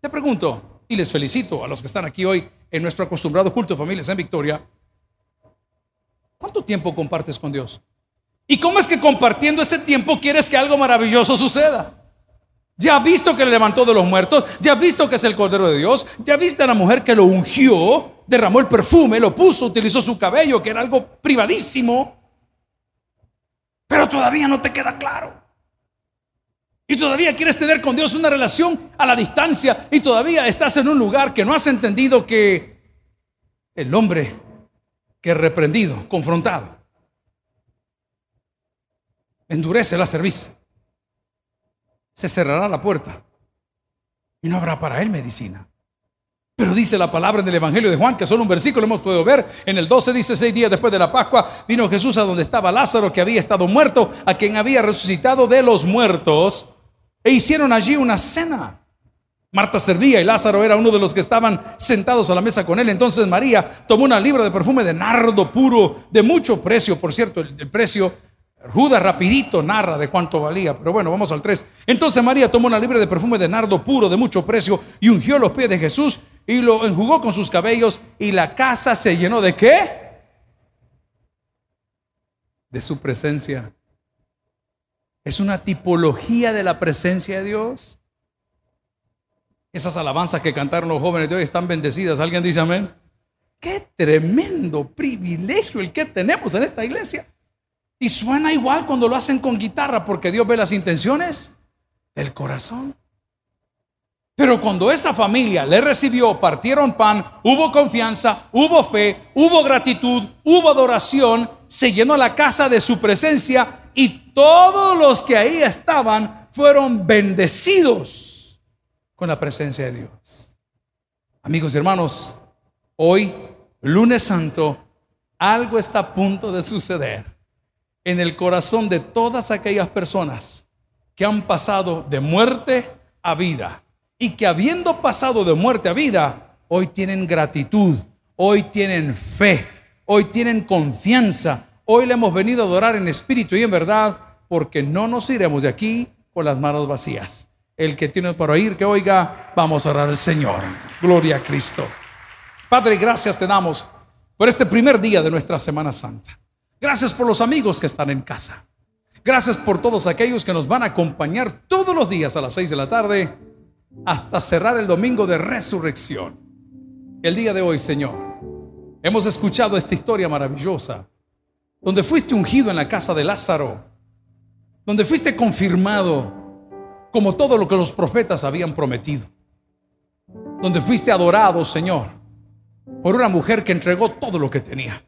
Te 0.00 0.10
pregunto, 0.10 0.82
y 0.88 0.96
les 0.96 1.10
felicito 1.10 1.64
a 1.64 1.68
los 1.68 1.80
que 1.80 1.86
están 1.86 2.04
aquí 2.04 2.24
hoy 2.24 2.48
en 2.70 2.82
nuestro 2.82 3.04
acostumbrado 3.04 3.52
culto 3.52 3.74
de 3.74 3.78
familias 3.78 4.08
en 4.08 4.16
Victoria, 4.16 4.64
¿cuánto 6.36 6.62
tiempo 6.62 6.94
compartes 6.94 7.38
con 7.38 7.50
Dios? 7.52 7.80
¿Y 8.46 8.60
cómo 8.60 8.78
es 8.78 8.86
que 8.86 9.00
compartiendo 9.00 9.62
ese 9.62 9.78
tiempo 9.78 10.20
quieres 10.20 10.48
que 10.48 10.56
algo 10.56 10.76
maravilloso 10.76 11.36
suceda? 11.36 12.05
Ya 12.78 12.96
ha 12.96 13.00
visto 13.00 13.34
que 13.34 13.44
le 13.44 13.50
levantó 13.50 13.86
de 13.86 13.94
los 13.94 14.04
muertos, 14.04 14.44
ya 14.60 14.72
ha 14.72 14.74
visto 14.74 15.08
que 15.08 15.16
es 15.16 15.24
el 15.24 15.34
Cordero 15.34 15.68
de 15.68 15.78
Dios, 15.78 16.06
ya 16.18 16.36
viste 16.36 16.62
a 16.62 16.66
la 16.66 16.74
mujer 16.74 17.02
que 17.02 17.14
lo 17.14 17.24
ungió, 17.24 18.22
derramó 18.26 18.60
el 18.60 18.66
perfume, 18.66 19.18
lo 19.18 19.34
puso, 19.34 19.66
utilizó 19.66 20.02
su 20.02 20.18
cabello, 20.18 20.62
que 20.62 20.70
era 20.70 20.82
algo 20.82 21.06
privadísimo, 21.06 22.20
pero 23.86 24.08
todavía 24.08 24.46
no 24.46 24.60
te 24.60 24.72
queda 24.72 24.98
claro. 24.98 25.42
Y 26.86 26.96
todavía 26.96 27.34
quieres 27.34 27.58
tener 27.58 27.80
con 27.80 27.96
Dios 27.96 28.14
una 28.14 28.28
relación 28.28 28.90
a 28.98 29.06
la 29.06 29.16
distancia 29.16 29.88
y 29.90 30.00
todavía 30.00 30.46
estás 30.46 30.76
en 30.76 30.86
un 30.88 30.98
lugar 30.98 31.32
que 31.32 31.44
no 31.44 31.54
has 31.54 31.66
entendido 31.66 32.26
que 32.26 32.76
el 33.74 33.92
hombre 33.94 34.36
que 35.20 35.30
es 35.30 35.36
reprendido, 35.36 36.08
confrontado, 36.08 36.76
endurece 39.48 39.96
la 39.96 40.06
cerviz 40.06 40.50
se 42.16 42.28
cerrará 42.30 42.66
la 42.68 42.80
puerta 42.80 43.22
y 44.40 44.48
no 44.48 44.56
habrá 44.56 44.80
para 44.80 45.02
él 45.02 45.10
medicina. 45.10 45.68
Pero 46.56 46.72
dice 46.72 46.96
la 46.96 47.12
palabra 47.12 47.42
en 47.42 47.48
el 47.48 47.54
Evangelio 47.56 47.90
de 47.90 47.98
Juan, 47.98 48.16
que 48.16 48.26
solo 48.26 48.42
un 48.42 48.48
versículo 48.48 48.86
hemos 48.86 49.02
podido 49.02 49.22
ver. 49.22 49.46
En 49.66 49.76
el 49.76 49.86
12 49.86 50.14
dice, 50.14 50.34
seis 50.34 50.54
días 50.54 50.70
después 50.70 50.90
de 50.90 50.98
la 50.98 51.12
Pascua, 51.12 51.46
vino 51.68 51.86
Jesús 51.90 52.16
a 52.16 52.22
donde 52.22 52.42
estaba 52.42 52.72
Lázaro, 52.72 53.12
que 53.12 53.20
había 53.20 53.38
estado 53.38 53.68
muerto, 53.68 54.10
a 54.24 54.32
quien 54.32 54.56
había 54.56 54.80
resucitado 54.80 55.46
de 55.46 55.62
los 55.62 55.84
muertos, 55.84 56.66
e 57.22 57.32
hicieron 57.32 57.74
allí 57.74 57.96
una 57.96 58.16
cena. 58.16 58.80
Marta 59.52 59.78
servía 59.78 60.18
y 60.18 60.24
Lázaro 60.24 60.64
era 60.64 60.76
uno 60.76 60.90
de 60.90 60.98
los 60.98 61.12
que 61.12 61.20
estaban 61.20 61.62
sentados 61.76 62.30
a 62.30 62.34
la 62.34 62.40
mesa 62.40 62.64
con 62.64 62.78
él. 62.78 62.88
Entonces 62.88 63.26
María 63.26 63.84
tomó 63.86 64.04
una 64.04 64.18
libra 64.18 64.42
de 64.42 64.50
perfume 64.50 64.82
de 64.82 64.94
nardo 64.94 65.52
puro, 65.52 66.04
de 66.10 66.22
mucho 66.22 66.62
precio, 66.62 66.98
por 66.98 67.12
cierto, 67.12 67.42
el, 67.42 67.70
precio, 67.70 68.12
Judas 68.70 69.02
rapidito 69.02 69.62
narra 69.62 69.98
de 69.98 70.08
cuánto 70.08 70.40
valía, 70.40 70.76
pero 70.76 70.92
bueno, 70.92 71.10
vamos 71.10 71.30
al 71.30 71.42
3. 71.42 71.64
Entonces 71.86 72.22
María 72.22 72.50
tomó 72.50 72.66
una 72.66 72.78
libra 72.78 72.98
de 72.98 73.06
perfume 73.06 73.38
de 73.38 73.48
nardo 73.48 73.84
puro, 73.84 74.08
de 74.08 74.16
mucho 74.16 74.44
precio, 74.44 74.82
y 74.98 75.08
ungió 75.08 75.38
los 75.38 75.52
pies 75.52 75.68
de 75.68 75.78
Jesús 75.78 76.18
y 76.46 76.60
lo 76.60 76.86
enjugó 76.86 77.20
con 77.20 77.32
sus 77.32 77.50
cabellos, 77.50 78.00
y 78.18 78.32
la 78.32 78.54
casa 78.54 78.94
se 78.94 79.16
llenó 79.16 79.40
de 79.40 79.54
qué? 79.54 80.06
De 82.70 82.80
su 82.80 82.98
presencia. 82.98 83.72
Es 85.24 85.40
una 85.40 85.58
tipología 85.58 86.52
de 86.52 86.62
la 86.62 86.78
presencia 86.78 87.38
de 87.38 87.44
Dios. 87.44 87.98
Esas 89.72 89.96
alabanzas 89.96 90.40
que 90.40 90.54
cantaron 90.54 90.88
los 90.88 91.02
jóvenes 91.02 91.28
de 91.28 91.34
hoy 91.34 91.42
están 91.42 91.66
bendecidas. 91.66 92.20
¿Alguien 92.20 92.42
dice 92.42 92.60
amén? 92.60 92.94
Qué 93.58 93.88
tremendo 93.96 94.88
privilegio 94.88 95.80
el 95.80 95.92
que 95.92 96.04
tenemos 96.04 96.54
en 96.54 96.62
esta 96.62 96.84
iglesia. 96.84 97.26
Y 97.98 98.08
suena 98.08 98.52
igual 98.52 98.84
cuando 98.86 99.08
lo 99.08 99.16
hacen 99.16 99.38
con 99.38 99.58
guitarra 99.58 100.04
porque 100.04 100.30
Dios 100.30 100.46
ve 100.46 100.56
las 100.56 100.72
intenciones 100.72 101.54
del 102.14 102.34
corazón. 102.34 102.94
Pero 104.34 104.60
cuando 104.60 104.92
esa 104.92 105.14
familia 105.14 105.64
le 105.64 105.80
recibió, 105.80 106.38
partieron 106.38 106.92
pan, 106.92 107.24
hubo 107.42 107.72
confianza, 107.72 108.48
hubo 108.52 108.84
fe, 108.84 109.30
hubo 109.34 109.62
gratitud, 109.62 110.24
hubo 110.44 110.70
adoración, 110.70 111.50
se 111.66 111.90
llenó 111.90 112.18
la 112.18 112.34
casa 112.34 112.68
de 112.68 112.82
su 112.82 112.98
presencia 112.98 113.90
y 113.94 114.32
todos 114.34 114.98
los 114.98 115.22
que 115.22 115.38
ahí 115.38 115.62
estaban 115.62 116.48
fueron 116.52 117.06
bendecidos 117.06 118.60
con 119.14 119.28
la 119.28 119.40
presencia 119.40 119.86
de 119.86 119.92
Dios. 119.92 120.54
Amigos 121.42 121.74
y 121.74 121.78
hermanos, 121.78 122.36
hoy, 122.96 123.34
lunes 123.80 124.22
santo, 124.22 124.76
algo 125.38 125.78
está 125.78 126.00
a 126.00 126.14
punto 126.14 126.52
de 126.52 126.62
suceder 126.62 127.35
en 128.06 128.20
el 128.20 128.36
corazón 128.36 128.88
de 128.88 129.00
todas 129.00 129.50
aquellas 129.50 129.88
personas 129.88 130.68
que 131.16 131.24
han 131.24 131.42
pasado 131.42 132.06
de 132.08 132.20
muerte 132.20 132.88
a 133.20 133.34
vida 133.34 133.82
y 134.16 134.30
que 134.30 134.46
habiendo 134.46 135.02
pasado 135.02 135.44
de 135.44 135.54
muerte 135.54 135.88
a 135.88 135.92
vida, 135.92 136.56
hoy 136.68 136.86
tienen 136.86 137.26
gratitud, 137.26 137.96
hoy 138.36 138.62
tienen 138.62 139.16
fe, 139.16 139.66
hoy 140.04 140.26
tienen 140.26 140.60
confianza, 140.60 141.66
hoy 141.84 142.06
le 142.06 142.14
hemos 142.14 142.32
venido 142.32 142.62
a 142.62 142.66
adorar 142.66 142.94
en 142.94 143.08
espíritu 143.08 143.56
y 143.56 143.64
en 143.64 143.72
verdad, 143.72 144.16
porque 144.46 144.84
no 144.84 145.08
nos 145.08 145.28
iremos 145.28 145.62
de 145.62 145.68
aquí 145.68 146.06
con 146.32 146.44
las 146.44 146.56
manos 146.56 146.86
vacías. 146.86 147.48
El 147.76 147.96
que 147.96 148.08
tiene 148.08 148.34
para 148.34 148.52
oír, 148.52 148.76
que 148.76 148.84
oiga, 148.84 149.52
vamos 149.56 149.84
a 149.84 149.90
orar 149.90 150.08
al 150.08 150.16
Señor. 150.16 150.60
Gloria 151.02 151.38
a 151.38 151.40
Cristo. 151.40 151.84
Padre, 152.68 152.98
gracias 152.98 153.36
te 153.36 153.48
damos 153.48 153.84
por 154.36 154.48
este 154.48 154.64
primer 154.64 155.00
día 155.00 155.22
de 155.22 155.30
nuestra 155.32 155.58
Semana 155.58 155.92
Santa. 155.92 156.38
Gracias 156.80 157.14
por 157.14 157.26
los 157.26 157.40
amigos 157.40 157.80
que 157.80 157.86
están 157.86 158.10
en 158.10 158.20
casa. 158.20 158.66
Gracias 159.24 159.56
por 159.56 159.80
todos 159.80 160.06
aquellos 160.06 160.44
que 160.44 160.52
nos 160.52 160.68
van 160.68 160.82
a 160.82 160.86
acompañar 160.86 161.62
todos 161.66 161.94
los 161.94 162.08
días 162.08 162.36
a 162.36 162.40
las 162.40 162.54
seis 162.54 162.70
de 162.70 162.76
la 162.76 162.88
tarde 162.88 163.34
hasta 164.04 164.38
cerrar 164.40 164.78
el 164.78 164.86
domingo 164.86 165.26
de 165.26 165.38
resurrección. 165.38 166.38
El 167.22 167.34
día 167.34 167.54
de 167.54 167.62
hoy, 167.62 167.78
Señor, 167.78 168.14
hemos 169.02 169.26
escuchado 169.26 169.76
esta 169.76 169.94
historia 169.94 170.28
maravillosa, 170.28 171.08
donde 171.80 172.02
fuiste 172.02 172.34
ungido 172.34 172.70
en 172.70 172.76
la 172.76 172.88
casa 172.88 173.14
de 173.14 173.24
Lázaro, 173.24 173.82
donde 174.84 175.04
fuiste 175.04 175.34
confirmado 175.34 176.32
como 177.10 177.34
todo 177.34 177.56
lo 177.56 177.66
que 177.66 177.76
los 177.76 177.90
profetas 177.90 178.44
habían 178.44 178.74
prometido. 178.74 179.26
Donde 180.60 180.80
fuiste 180.80 181.10
adorado, 181.10 181.64
Señor, 181.64 182.08
por 183.02 183.14
una 183.14 183.28
mujer 183.28 183.64
que 183.64 183.72
entregó 183.72 184.10
todo 184.10 184.38
lo 184.38 184.50
que 184.50 184.60
tenía. 184.60 185.02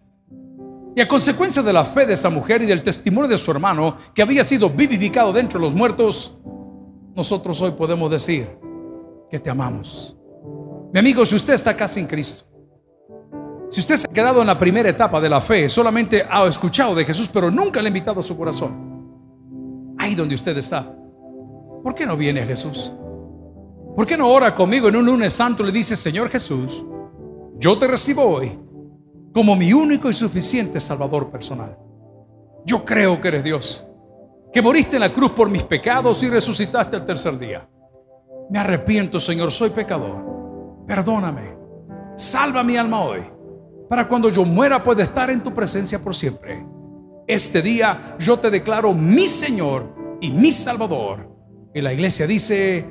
Y 0.99 1.01
a 1.01 1.07
consecuencia 1.07 1.63
de 1.63 1.73
la 1.73 1.85
fe 1.85 2.07
de 2.07 2.15
esa 2.15 2.29
mujer 2.29 2.61
y 2.61 2.67
del 2.67 2.83
testimonio 2.83 3.29
de 3.29 3.39
su 3.39 3.53
hermano, 3.53 3.97
que 4.13 4.21
había 4.21 4.43
sido 4.43 4.69
vivificado 4.69 5.33
dentro 5.33 5.61
de 5.61 5.67
los 5.67 5.73
muertos, 5.73 6.37
nosotros 7.15 7.61
hoy 7.61 7.71
podemos 7.71 8.11
decir 8.11 8.49
que 9.31 9.39
te 9.39 9.49
amamos. 9.49 10.17
Mi 10.93 10.99
amigo, 10.99 11.25
si 11.25 11.37
usted 11.37 11.55
está 11.55 11.71
acá 11.71 11.87
sin 11.87 12.05
Cristo, 12.09 12.47
si 13.71 13.79
usted 13.79 13.95
se 13.95 14.09
ha 14.09 14.13
quedado 14.13 14.41
en 14.41 14.49
la 14.49 14.59
primera 14.59 14.89
etapa 14.89 15.21
de 15.21 15.29
la 15.29 15.41
fe, 15.41 15.69
solamente 15.69 16.27
ha 16.29 16.45
escuchado 16.47 16.97
de 16.97 17.05
Jesús, 17.05 17.31
pero 17.33 17.49
nunca 17.49 17.81
le 17.81 17.87
ha 17.87 17.91
invitado 17.91 18.19
a 18.19 18.25
su 18.25 18.37
corazón, 18.37 19.95
ahí 19.99 20.17
donde 20.17 20.35
usted 20.35 20.59
está, 20.59 20.93
¿Por 21.85 21.95
qué 21.95 22.07
no 22.07 22.17
viene 22.17 22.45
Jesús? 22.45 22.93
¿Por 23.95 24.05
qué 24.05 24.17
no 24.17 24.29
ora 24.29 24.53
conmigo 24.53 24.89
en 24.89 24.97
un 24.97 25.07
lunes 25.07 25.33
santo 25.33 25.63
y 25.63 25.67
le 25.67 25.71
dice, 25.71 25.95
Señor 25.95 26.29
Jesús, 26.29 26.85
yo 27.61 27.79
te 27.79 27.87
recibo 27.87 28.25
hoy 28.25 28.67
como 29.33 29.57
mi 29.57 29.73
único 29.73 30.09
y 30.09 30.13
suficiente 30.13 30.81
Salvador 30.81 31.31
personal? 31.31 31.77
Yo 32.65 32.85
creo 32.85 33.21
que 33.21 33.29
eres 33.29 33.45
Dios, 33.45 33.87
que 34.53 34.63
moriste 34.63 34.97
en 34.97 35.01
la 35.01 35.13
cruz 35.13 35.33
por 35.33 35.49
mis 35.49 35.65
pecados 35.65 36.23
y 36.23 36.29
resucitaste 36.29 36.97
el 36.97 37.05
tercer 37.05 37.39
día. 37.39 37.69
Me 38.51 38.59
arrepiento, 38.59 39.21
Señor, 39.21 39.53
soy 39.53 39.71
pecador. 39.71 40.85
Perdóname. 40.87 41.57
Salva 42.17 42.65
mi 42.65 42.77
alma 42.77 43.03
hoy, 43.03 43.21
para 43.89 44.09
cuando 44.09 44.29
yo 44.29 44.45
muera 44.45 44.83
pueda 44.83 45.03
estar 45.03 45.31
en 45.31 45.43
tu 45.43 45.55
presencia 45.55 46.03
por 46.03 46.15
siempre. 46.15 46.67
Este 47.27 47.63
día 47.63 48.17
yo 48.19 48.39
te 48.39 48.51
declaro 48.51 48.93
mi 48.95 49.29
Señor 49.29 49.95
y 50.21 50.31
mi 50.31 50.51
Salvador 50.51 51.29
y 51.75 51.81
la 51.81 51.93
iglesia 51.93 52.27
dice, 52.27 52.87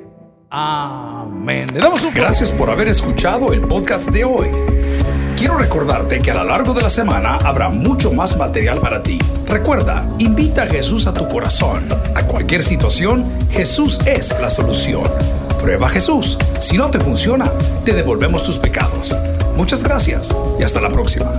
amén. 0.48 1.66
Gracias 2.14 2.50
por 2.52 2.70
haber 2.70 2.88
escuchado 2.88 3.52
el 3.52 3.62
podcast 3.62 4.08
de 4.10 4.24
hoy. 4.24 4.77
Quiero 5.38 5.56
recordarte 5.56 6.18
que 6.18 6.32
a 6.32 6.34
lo 6.34 6.42
largo 6.42 6.74
de 6.74 6.82
la 6.82 6.90
semana 6.90 7.36
habrá 7.36 7.68
mucho 7.68 8.10
más 8.10 8.36
material 8.36 8.80
para 8.80 9.04
ti. 9.04 9.18
Recuerda, 9.46 10.04
invita 10.18 10.64
a 10.64 10.66
Jesús 10.66 11.06
a 11.06 11.14
tu 11.14 11.28
corazón. 11.28 11.86
A 12.16 12.26
cualquier 12.26 12.64
situación, 12.64 13.24
Jesús 13.48 14.00
es 14.04 14.36
la 14.40 14.50
solución. 14.50 15.04
Prueba 15.60 15.86
a 15.86 15.90
Jesús. 15.90 16.36
Si 16.58 16.76
no 16.76 16.90
te 16.90 16.98
funciona, 16.98 17.52
te 17.84 17.92
devolvemos 17.92 18.42
tus 18.42 18.58
pecados. 18.58 19.16
Muchas 19.54 19.84
gracias 19.84 20.34
y 20.58 20.64
hasta 20.64 20.80
la 20.80 20.88
próxima. 20.88 21.30